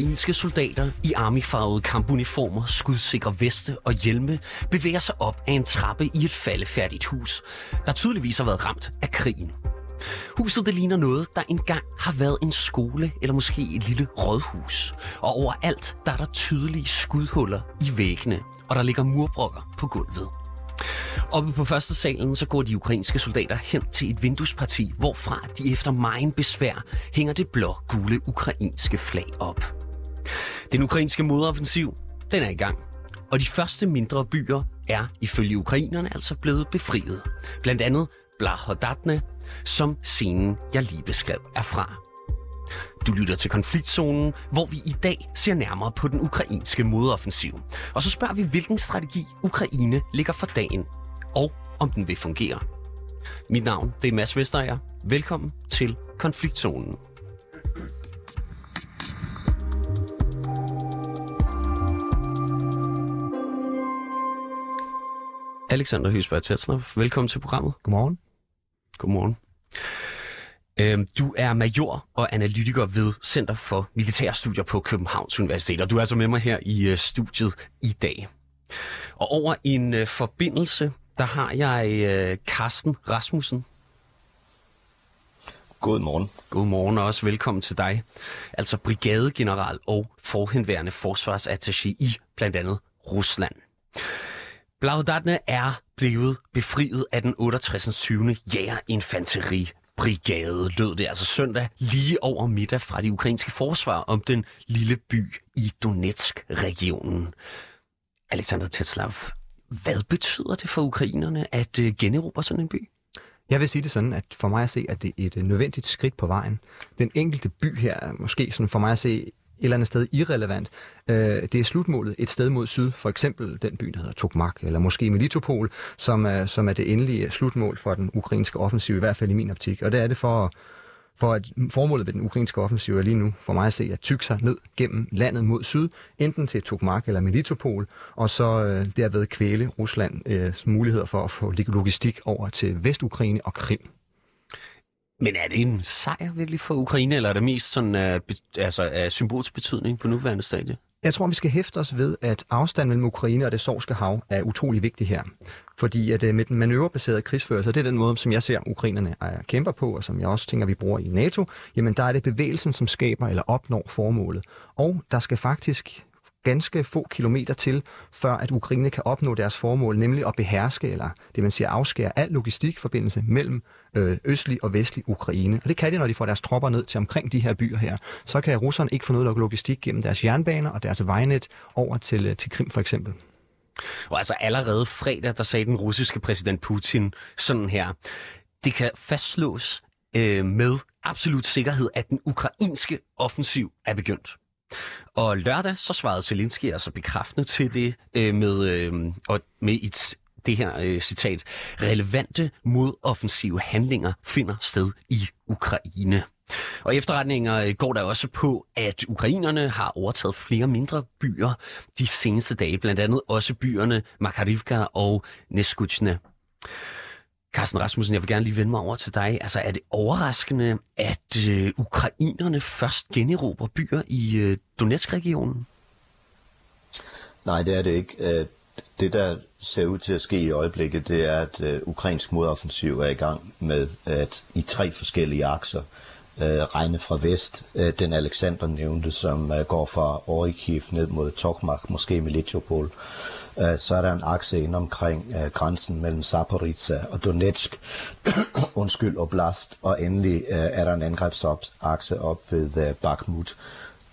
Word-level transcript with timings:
Ukrainske 0.00 0.34
soldater 0.34 0.90
i 1.04 1.12
armifarvede 1.12 1.80
kampuniformer, 1.80 2.66
skudsikre 2.66 3.40
veste 3.40 3.76
og 3.84 3.92
hjelme 3.92 4.38
bevæger 4.70 4.98
sig 4.98 5.14
op 5.20 5.42
ad 5.48 5.54
en 5.54 5.64
trappe 5.64 6.10
i 6.14 6.24
et 6.24 6.30
faldefærdigt 6.30 7.04
hus, 7.04 7.42
der 7.86 7.92
tydeligvis 7.92 8.38
har 8.38 8.44
været 8.44 8.64
ramt 8.64 8.90
af 9.02 9.10
krigen. 9.10 9.50
Huset 10.36 10.66
det 10.66 10.74
ligner 10.74 10.96
noget, 10.96 11.26
der 11.36 11.42
engang 11.48 11.82
har 11.98 12.12
været 12.12 12.38
en 12.42 12.52
skole 12.52 13.12
eller 13.22 13.34
måske 13.34 13.62
et 13.74 13.88
lille 13.88 14.06
rådhus. 14.18 14.92
Og 15.18 15.28
overalt 15.28 15.96
der 16.06 16.12
er 16.12 16.16
der 16.16 16.32
tydelige 16.32 16.88
skudhuller 16.88 17.60
i 17.80 17.96
væggene, 17.96 18.40
og 18.68 18.76
der 18.76 18.82
ligger 18.82 19.02
murbrokker 19.02 19.74
på 19.78 19.86
gulvet. 19.86 20.28
Oppe 21.32 21.52
på 21.52 21.64
første 21.64 21.94
salen 21.94 22.36
så 22.36 22.46
går 22.46 22.62
de 22.62 22.76
ukrainske 22.76 23.18
soldater 23.18 23.56
hen 23.56 23.82
til 23.92 24.10
et 24.10 24.22
vinduesparti, 24.22 24.92
hvorfra 24.98 25.40
de 25.58 25.72
efter 25.72 25.90
meget 25.90 26.34
besvær 26.36 26.84
hænger 27.14 27.32
det 27.32 27.48
blå-gule 27.48 28.20
ukrainske 28.28 28.98
flag 28.98 29.26
op. 29.40 29.89
Den 30.72 30.82
ukrainske 30.82 31.22
modoffensiv, 31.22 31.94
den 32.30 32.42
er 32.42 32.48
i 32.48 32.54
gang. 32.54 32.78
Og 33.32 33.40
de 33.40 33.46
første 33.46 33.86
mindre 33.86 34.26
byer 34.26 34.62
er 34.88 35.06
ifølge 35.20 35.58
ukrainerne 35.58 36.08
altså 36.14 36.34
blevet 36.34 36.66
befriet. 36.72 37.22
Blandt 37.62 37.82
andet 37.82 38.08
Blahodatne, 38.38 39.22
som 39.64 39.96
scenen, 40.02 40.56
jeg 40.74 40.82
lige 40.82 41.02
beskrev, 41.02 41.38
er 41.56 41.62
fra. 41.62 41.96
Du 43.06 43.12
lytter 43.12 43.34
til 43.36 43.50
konfliktzonen, 43.50 44.32
hvor 44.52 44.66
vi 44.66 44.76
i 44.76 44.94
dag 45.02 45.28
ser 45.34 45.54
nærmere 45.54 45.92
på 45.96 46.08
den 46.08 46.20
ukrainske 46.20 46.84
modoffensiv. 46.84 47.60
Og 47.94 48.02
så 48.02 48.10
spørger 48.10 48.34
vi, 48.34 48.42
hvilken 48.42 48.78
strategi 48.78 49.24
Ukraine 49.42 50.00
ligger 50.14 50.32
for 50.32 50.46
dagen, 50.46 50.84
og 51.36 51.52
om 51.80 51.90
den 51.90 52.08
vil 52.08 52.16
fungere. 52.16 52.58
Mit 53.50 53.64
navn 53.64 53.94
det 54.02 54.08
er 54.08 54.12
Mads 54.12 54.36
Vesterager. 54.36 54.78
Velkommen 55.04 55.50
til 55.70 55.96
konfliktzonen. 56.18 56.94
Alexander 65.70 66.10
Høsberg 66.10 66.42
Tetsner, 66.42 66.80
velkommen 66.96 67.28
til 67.28 67.38
programmet. 67.38 67.72
Godmorgen. 67.82 68.18
Godmorgen. 68.98 69.36
Øhm, 70.80 71.06
du 71.18 71.34
er 71.38 71.52
major 71.52 72.06
og 72.14 72.34
analytiker 72.34 72.86
ved 72.86 73.12
Center 73.24 73.54
for 73.54 73.88
Militærstudier 73.94 74.64
på 74.64 74.80
Københavns 74.80 75.40
Universitet, 75.40 75.80
og 75.80 75.90
du 75.90 75.96
er 75.96 76.00
altså 76.00 76.14
med 76.14 76.28
mig 76.28 76.40
her 76.40 76.58
i 76.62 76.82
øh, 76.82 76.96
studiet 76.96 77.54
i 77.82 77.92
dag. 78.02 78.28
Og 79.14 79.28
over 79.30 79.54
en 79.64 79.94
øh, 79.94 80.06
forbindelse, 80.06 80.92
der 81.18 81.24
har 81.24 81.52
jeg 81.52 81.88
øh, 81.90 82.36
Carsten 82.46 82.96
Rasmussen. 83.08 83.64
Godmorgen. 85.80 86.30
Godmorgen 86.50 86.98
og 86.98 87.04
også 87.04 87.26
velkommen 87.26 87.62
til 87.62 87.78
dig. 87.78 88.02
Altså 88.52 88.76
brigadegeneral 88.76 89.78
og 89.86 90.06
forhenværende 90.18 90.92
forsvarsattaché 90.92 91.88
i 91.88 92.16
blandt 92.36 92.56
andet 92.56 92.78
Rusland. 93.12 93.54
Blaudatne 94.80 95.38
er 95.46 95.80
blevet 95.96 96.36
befriet 96.54 97.06
af 97.12 97.22
den 97.22 97.34
68. 97.38 97.96
20. 97.96 98.36
jægerinfanteri 98.54 99.70
brigade, 99.96 100.70
lød 100.78 100.96
det 100.96 101.06
altså 101.06 101.24
søndag 101.24 101.68
lige 101.78 102.24
over 102.24 102.46
middag 102.46 102.80
fra 102.80 103.02
de 103.02 103.12
ukrainske 103.12 103.50
forsvar 103.50 104.00
om 104.00 104.20
den 104.20 104.44
lille 104.66 104.96
by 104.96 105.34
i 105.56 105.72
Donetsk-regionen. 105.82 107.34
Alexander 108.30 108.68
Tetslav, 108.68 109.12
hvad 109.68 110.02
betyder 110.08 110.54
det 110.54 110.68
for 110.68 110.82
ukrainerne 110.82 111.54
at 111.54 111.78
øh, 111.78 111.94
generobre 111.98 112.42
sådan 112.42 112.60
en 112.60 112.68
by? 112.68 112.88
Jeg 113.50 113.60
vil 113.60 113.68
sige 113.68 113.82
det 113.82 113.90
sådan, 113.90 114.12
at 114.12 114.24
for 114.32 114.48
mig 114.48 114.62
at 114.62 114.70
se, 114.70 114.86
at 114.88 115.02
det 115.02 115.08
er 115.08 115.26
et 115.26 115.36
øh, 115.36 115.42
nødvendigt 115.42 115.86
skridt 115.86 116.16
på 116.16 116.26
vejen. 116.26 116.60
Den 116.98 117.10
enkelte 117.14 117.48
by 117.48 117.78
her 117.78 117.94
er 117.94 118.12
måske 118.12 118.52
sådan 118.52 118.68
for 118.68 118.78
mig 118.78 118.92
at 118.92 118.98
se 118.98 119.32
eller 119.64 119.76
andet 119.76 119.86
sted 119.86 120.06
irrelevant. 120.12 120.70
Øh, 121.08 121.16
det 121.42 121.54
er 121.54 121.64
slutmålet 121.64 122.14
et 122.18 122.30
sted 122.30 122.48
mod 122.48 122.66
syd, 122.66 122.90
for 122.90 123.08
eksempel 123.08 123.58
den 123.62 123.76
by, 123.76 123.86
der 123.86 123.98
hedder 123.98 124.12
Tokmak, 124.12 124.56
eller 124.62 124.78
måske 124.78 125.10
Melitopol, 125.10 125.70
som 125.96 126.26
er, 126.26 126.46
som 126.46 126.68
er 126.68 126.72
det 126.72 126.92
endelige 126.92 127.30
slutmål 127.30 127.78
for 127.78 127.94
den 127.94 128.10
ukrainske 128.14 128.58
offensiv, 128.58 128.96
i 128.96 128.98
hvert 128.98 129.16
fald 129.16 129.30
i 129.30 129.34
min 129.34 129.50
optik. 129.50 129.82
Og 129.82 129.92
det 129.92 130.00
er 130.00 130.06
det 130.06 130.16
for, 130.16 130.52
for 131.16 131.32
at 131.32 131.52
formålet 131.70 132.06
ved 132.06 132.12
den 132.12 132.20
ukrainske 132.20 132.60
offensiv 132.60 132.98
er 132.98 133.02
lige 133.02 133.16
nu, 133.16 133.34
for 133.40 133.52
mig 133.52 133.66
at 133.66 133.72
se, 133.72 133.90
at 133.92 134.00
tykke 134.00 134.24
sig 134.24 134.38
ned 134.42 134.56
gennem 134.76 135.08
landet 135.12 135.44
mod 135.44 135.64
syd, 135.64 135.88
enten 136.18 136.46
til 136.46 136.62
Tokmak 136.62 137.06
eller 137.06 137.20
Melitopol, 137.20 137.86
og 138.16 138.30
så 138.30 138.64
øh, 138.64 138.86
derved 138.96 139.26
kvæle 139.26 139.66
Ruslands 139.66 140.22
øh, 140.26 140.54
muligheder 140.66 141.04
for 141.06 141.24
at 141.24 141.30
få 141.30 141.52
logistik 141.56 142.20
over 142.24 142.48
til 142.48 142.84
Vestukraine 142.84 143.40
og 143.44 143.54
Krim. 143.54 143.90
Men 145.20 145.36
er 145.36 145.48
det 145.48 145.60
en 145.60 145.82
sejr 145.82 146.32
virkelig 146.32 146.60
for 146.60 146.74
Ukraine, 146.74 147.16
eller 147.16 147.28
er 147.28 147.32
det 147.32 147.42
mest 147.42 147.72
sådan, 147.72 147.94
uh, 147.94 148.20
be, 148.20 148.34
altså, 148.58 148.82
af 148.82 149.12
symbolsk 149.12 149.54
betydning 149.54 149.98
på 149.98 150.08
nuværende 150.08 150.42
stadie? 150.42 150.76
Jeg 151.02 151.14
tror, 151.14 151.26
vi 151.26 151.34
skal 151.34 151.50
hæfte 151.50 151.80
os 151.80 151.98
ved, 151.98 152.16
at 152.22 152.44
afstanden 152.50 152.88
mellem 152.88 153.04
Ukraine 153.04 153.46
og 153.46 153.52
det 153.52 153.60
sorske 153.60 153.94
hav 153.94 154.22
er 154.30 154.42
utrolig 154.42 154.82
vigtig 154.82 155.08
her. 155.08 155.22
Fordi 155.78 156.12
at 156.12 156.22
øh, 156.22 156.34
med 156.34 156.44
den 156.44 156.56
manøvrebaserede 156.56 157.22
krigsførelse, 157.22 157.72
det 157.72 157.80
er 157.80 157.84
den 157.84 157.98
måde, 157.98 158.16
som 158.16 158.32
jeg 158.32 158.42
ser 158.42 158.60
ukrainerne 158.66 159.14
øh, 159.22 159.28
kæmper 159.46 159.72
på, 159.72 159.96
og 159.96 160.04
som 160.04 160.20
jeg 160.20 160.28
også 160.28 160.46
tænker, 160.46 160.66
vi 160.66 160.74
bruger 160.74 160.98
i 160.98 161.08
NATO, 161.08 161.46
jamen 161.76 161.94
der 161.94 162.02
er 162.02 162.12
det 162.12 162.22
bevægelsen, 162.22 162.72
som 162.72 162.86
skaber 162.86 163.28
eller 163.28 163.42
opnår 163.46 163.82
formålet. 163.86 164.44
Og 164.76 165.02
der 165.10 165.18
skal 165.18 165.36
faktisk 165.36 166.06
ganske 166.44 166.84
få 166.84 167.06
kilometer 167.10 167.54
til, 167.54 167.82
før 168.12 168.32
at 168.32 168.50
Ukraine 168.50 168.90
kan 168.90 169.02
opnå 169.06 169.34
deres 169.34 169.56
formål, 169.56 169.98
nemlig 169.98 170.26
at 170.26 170.34
beherske, 170.36 170.88
eller 170.88 171.08
det 171.34 171.42
man 171.42 171.50
siger 171.50 171.68
afskære, 171.68 172.18
al 172.18 172.28
logistikforbindelse 172.30 173.24
mellem 173.28 173.62
øh, 173.94 174.18
østlig 174.24 174.64
og 174.64 174.74
vestlig 174.74 175.08
Ukraine. 175.08 175.60
Og 175.62 175.68
det 175.68 175.76
kan 175.76 175.92
de, 175.92 175.98
når 175.98 176.06
de 176.06 176.14
får 176.14 176.26
deres 176.26 176.40
tropper 176.40 176.68
ned 176.68 176.84
til 176.84 176.98
omkring 176.98 177.32
de 177.32 177.40
her 177.40 177.54
byer 177.54 177.76
her. 177.76 177.96
Så 178.24 178.40
kan 178.40 178.56
russerne 178.56 178.90
ikke 178.92 179.06
få 179.06 179.12
noget 179.12 179.38
logistik 179.38 179.80
gennem 179.80 180.02
deres 180.02 180.24
jernbaner 180.24 180.70
og 180.70 180.82
deres 180.82 181.06
vejnet 181.06 181.48
over 181.74 181.96
til, 181.96 182.26
øh, 182.26 182.36
til 182.36 182.50
Krim 182.50 182.70
for 182.70 182.80
eksempel. 182.80 183.14
Og 184.10 184.18
altså 184.18 184.34
allerede 184.40 184.86
fredag, 184.86 185.36
der 185.36 185.42
sagde 185.42 185.64
den 185.64 185.76
russiske 185.76 186.20
præsident 186.20 186.60
Putin 186.60 187.14
sådan 187.38 187.68
her. 187.68 187.92
Det 188.64 188.74
kan 188.74 188.90
fastslås 188.94 189.82
øh, 190.16 190.44
med 190.44 190.78
absolut 191.04 191.46
sikkerhed, 191.46 191.88
at 191.94 192.08
den 192.10 192.20
ukrainske 192.24 192.98
offensiv 193.16 193.72
er 193.86 193.94
begyndt. 193.94 194.39
Og 195.16 195.38
lørdag 195.38 195.76
så 195.76 195.92
svarede 195.92 196.22
Zelensky 196.22 196.72
altså 196.72 196.90
bekræftende 196.90 197.48
til 197.48 197.74
det 197.74 197.94
øh, 198.16 198.34
med, 198.34 198.68
øh, 198.68 198.92
og 199.28 199.40
med 199.60 199.78
et, 199.82 200.14
det 200.46 200.56
her 200.56 200.78
øh, 200.78 201.00
citat, 201.00 201.44
relevante 201.82 202.50
modoffensive 202.64 203.60
handlinger 203.60 204.12
finder 204.24 204.56
sted 204.60 204.90
i 205.08 205.28
Ukraine. 205.46 206.22
Og 206.84 206.96
efterretninger 206.96 207.56
øh, 207.56 207.74
går 207.74 207.92
der 207.92 208.02
også 208.02 208.28
på, 208.28 208.66
at 208.76 209.04
ukrainerne 209.08 209.68
har 209.68 209.92
overtaget 209.96 210.34
flere 210.34 210.66
mindre 210.66 211.02
byer 211.20 211.52
de 211.98 212.06
seneste 212.06 212.54
dage, 212.54 212.78
blandt 212.78 213.00
andet 213.00 213.20
også 213.28 213.54
byerne 213.54 214.02
Makarivka 214.20 214.84
og 214.94 215.24
Neskuchne. 215.50 216.18
Carsten 217.52 217.80
Rasmussen, 217.80 218.14
jeg 218.14 218.22
vil 218.22 218.28
gerne 218.28 218.44
lige 218.44 218.56
vende 218.56 218.70
mig 218.70 218.80
over 218.80 218.96
til 218.96 219.14
dig. 219.14 219.38
Altså, 219.40 219.60
er 219.60 219.70
det 219.70 219.82
overraskende, 219.90 220.78
at 220.96 221.48
øh, 221.48 221.72
ukrainerne 221.76 222.60
først 222.60 223.08
generober 223.08 223.66
byer 223.66 224.02
i 224.06 224.36
øh, 224.36 224.56
Donetsk-regionen? 224.80 225.66
Nej, 227.44 227.62
det 227.62 227.74
er 227.74 227.82
det 227.82 227.90
ikke. 227.90 228.14
Øh, 228.18 228.46
det, 229.00 229.12
der 229.12 229.36
ser 229.58 229.86
ud 229.86 229.98
til 229.98 230.12
at 230.12 230.20
ske 230.20 230.40
i 230.40 230.50
øjeblikket, 230.50 231.08
det 231.08 231.24
er, 231.24 231.40
at 231.40 231.60
øh, 231.60 231.80
ukrainsk 231.82 232.32
modoffensiv 232.32 233.00
er 233.00 233.08
i 233.08 233.14
gang 233.14 233.54
med 233.60 233.88
at 234.06 234.44
i 234.54 234.62
tre 234.62 234.92
forskellige 234.92 235.46
akser 235.46 235.82
øh, 236.38 236.46
regne 236.46 236.98
fra 236.98 237.18
vest. 237.22 237.62
Øh, 237.74 237.92
den 237.98 238.12
Alexander 238.12 238.66
nævnte, 238.66 239.12
som 239.12 239.52
øh, 239.52 239.64
går 239.64 239.86
fra 239.86 240.30
Orikiv 240.30 240.82
ned 240.90 241.06
mod 241.06 241.30
Tokmak, 241.30 241.90
måske 241.90 242.20
Melitopol. 242.20 242.84
Øh, 242.84 242.90
Øh, 243.58 243.78
så 243.78 243.94
er 243.94 244.02
der 244.02 244.12
en 244.12 244.22
akse 244.24 244.60
ind 244.60 244.74
omkring 244.74 245.34
øh, 245.36 245.50
grænsen 245.50 246.02
mellem 246.02 246.22
Zaporizhia 246.22 247.04
og 247.10 247.24
Donetsk, 247.24 247.80
undskyld, 248.74 249.16
Oblast, 249.16 249.78
og 249.82 250.02
endelig 250.02 250.42
øh, 250.50 250.58
er 250.58 250.84
der 250.84 250.94
en 250.94 251.02
angrebsakse 251.02 252.20
op 252.20 252.40
ved 252.50 252.76
øh, 252.76 252.94
Bakhmut. 252.94 253.56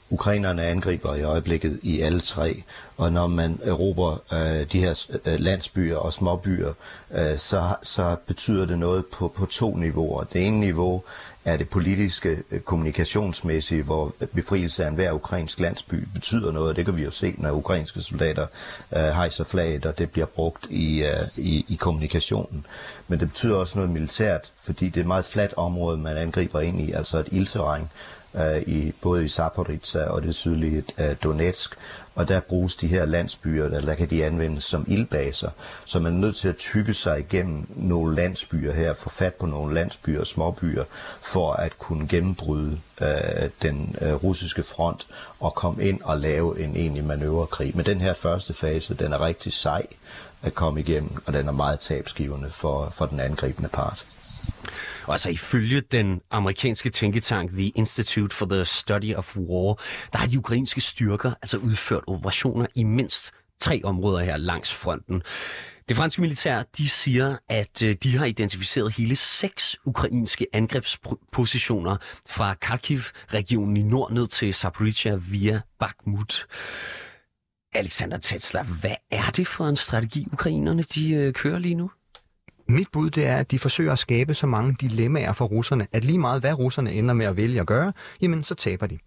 Ukrainerne 0.10 0.64
angriber 0.64 1.16
i 1.16 1.24
øjeblikket 1.24 1.80
i 1.84 2.02
alle 2.02 2.20
tre, 2.20 2.64
og 2.98 3.14
når 3.14 3.28
man 3.28 3.60
erobrer 3.64 4.18
øh, 4.34 4.72
de 4.72 4.80
her 4.80 5.06
øh, 5.26 5.40
landsbyer 5.40 5.98
og 5.98 6.14
småbyer, 6.14 6.74
øh, 7.12 7.38
så, 7.38 7.76
så 7.84 8.16
betyder 8.28 8.66
det 8.66 8.80
noget 8.80 9.06
på, 9.06 9.28
på 9.28 9.46
to 9.46 9.76
niveauer. 9.76 10.24
Det 10.24 10.48
ene 10.48 10.60
niveau 10.60 11.04
er 11.48 11.58
det 11.58 11.70
politiske, 11.70 12.44
øh, 12.52 12.60
kommunikationsmæssige, 12.60 13.84
hvor 13.84 14.14
øh, 14.22 14.28
befrielse 14.28 14.84
af 14.84 14.88
enhver 14.88 15.12
ukrainsk 15.12 15.60
landsby 15.60 16.08
betyder 16.14 16.52
noget. 16.52 16.76
Det 16.76 16.86
kan 16.86 16.98
vi 16.98 17.04
jo 17.04 17.12
se, 17.12 17.36
når 17.38 17.52
ukrainske 17.52 18.02
soldater 18.02 18.48
øh, 18.96 19.02
hejser 19.02 19.44
flaget, 19.44 19.86
og 19.86 19.98
det 19.98 20.12
bliver 20.12 20.26
brugt 20.26 20.68
i, 20.70 21.04
øh, 21.04 21.28
i, 21.38 21.66
i 21.70 21.76
kommunikationen. 21.76 22.66
Men 23.08 23.20
det 23.20 23.28
betyder 23.28 23.56
også 23.56 23.78
noget 23.78 23.92
militært, 23.92 24.52
fordi 24.58 24.86
det 24.86 24.98
er 24.98 25.02
et 25.02 25.08
meget 25.08 25.26
fladt 25.26 25.54
område, 25.58 25.98
man 25.98 26.18
angriber 26.18 26.62
ind 26.62 26.82
i, 26.82 26.92
altså 26.92 27.20
et 27.20 27.28
ildterræn, 27.32 27.90
øh, 28.36 28.62
i, 28.62 28.94
både 29.02 29.26
i 29.26 29.28
Zaporizhia 29.28 30.04
og 30.04 30.24
det 30.24 30.36
sydlige 30.36 30.84
øh, 30.98 31.16
Donetsk. 31.24 31.76
og 32.16 32.28
der 32.28 32.40
bruges 32.40 32.76
de 32.76 32.88
her 32.88 33.06
landsbyer, 33.06 33.70
der, 33.70 33.82
der 33.82 33.96
kan 33.96 34.10
de 34.10 34.26
anvendes 34.26 34.64
som 34.64 34.86
ildbaser. 34.88 35.50
Så 35.86 36.00
man 36.00 36.14
er 36.14 36.18
nødt 36.18 36.36
til 36.36 36.48
at 36.48 36.56
tykke 36.56 36.94
sig 36.94 37.20
igennem 37.20 37.68
nogle 37.76 38.16
landsbyer 38.16 38.74
her, 38.74 38.94
få 38.94 39.10
fat 39.10 39.34
på 39.34 39.46
nogle 39.46 39.74
landsbyer 39.74 40.20
og 40.20 40.28
småbyer, 40.28 40.84
for 41.22 41.54
at 41.54 41.78
kunne 41.78 42.08
gennembryde 42.08 42.80
øh, 43.02 43.50
den 43.62 43.96
øh, 44.02 44.14
russiske 44.14 44.64
front 44.64 45.08
og 45.40 45.54
komme 45.54 45.84
ind 45.84 46.02
og 46.02 46.18
lave 46.18 46.60
en 46.60 46.76
egentlig 46.76 47.04
manøvrekrig. 47.04 47.72
Men 47.76 47.86
den 47.86 48.02
her 48.02 48.14
første 48.14 48.54
fase, 48.54 48.94
den 48.94 49.14
er 49.14 49.22
rigtig 49.26 49.54
sej 49.54 49.88
at 50.44 50.54
komme 50.54 50.80
igennem, 50.80 51.12
og 51.26 51.34
den 51.34 51.48
er 51.48 51.52
meget 51.52 51.80
tabsgivende 51.80 52.50
for, 52.50 52.90
for 52.90 53.06
den 53.06 53.20
angribende 53.20 53.70
part. 53.70 54.06
Og 55.08 55.14
altså 55.14 55.30
ifølge 55.30 55.82
den 55.82 56.22
amerikanske 56.32 56.90
tænketank 56.90 57.52
The 57.52 57.70
Institute 57.70 58.36
for 58.36 58.46
the 58.46 58.66
Study 58.66 59.16
of 59.16 59.38
War, 59.38 59.80
der 60.14 60.20
har 60.20 60.28
de 60.28 60.38
ukrainske 60.38 60.82
styrker 60.82 61.34
altså 61.42 61.58
udført 61.58 62.04
operationer 62.08 62.66
i 62.76 62.84
mindst 62.84 63.32
tre 63.60 63.82
områder 63.84 64.20
her 64.20 64.38
langs 64.38 64.74
fronten. 64.74 65.22
Det 65.90 65.98
franske 65.98 66.22
militær, 66.22 66.64
de 66.78 66.90
siger, 66.90 67.38
at 67.50 67.84
øh, 67.84 67.96
de 68.04 68.18
har 68.18 68.26
identificeret 68.26 68.94
hele 68.94 69.16
seks 69.16 69.78
ukrainske 69.86 70.48
angrebspositioner 70.54 71.98
fra 72.30 72.54
Kharkiv-regionen 72.54 73.78
i 73.78 73.84
nord 73.84 74.12
ned 74.12 74.28
til 74.28 74.54
Zaporizhia 74.54 75.16
via 75.16 75.62
Bakhmut. 75.80 76.48
Alexander 77.74 78.18
Tetzler, 78.18 78.64
hvad 78.64 78.96
er 79.12 79.30
det 79.30 79.48
for 79.48 79.68
en 79.68 79.76
strategi, 79.76 80.28
ukrainerne 80.34 80.84
de 80.84 81.14
øh, 81.14 81.34
kører 81.34 81.60
lige 81.60 81.76
nu? 81.76 81.92
Mit 82.70 82.88
bud 82.92 83.10
det 83.10 83.26
er, 83.26 83.36
at 83.36 83.52
de 83.52 83.60
forsøger 83.60 83.94
at 83.94 84.00
skabe 84.00 84.34
så 84.34 84.48
mange 84.48 84.76
dilemmaer 84.82 85.34
for 85.34 85.46
russerne, 85.46 85.88
at 85.92 86.04
lige 86.04 86.20
meget 86.20 86.42
hvad 86.42 86.54
russerne 86.54 86.92
ender 86.92 87.14
med 87.14 87.26
at 87.26 87.38
vælge 87.38 87.60
at 87.60 87.68
gøre, 87.68 87.94
jamen 88.22 88.44
så 88.44 88.56
taber 88.56 88.88
de. 88.88 88.98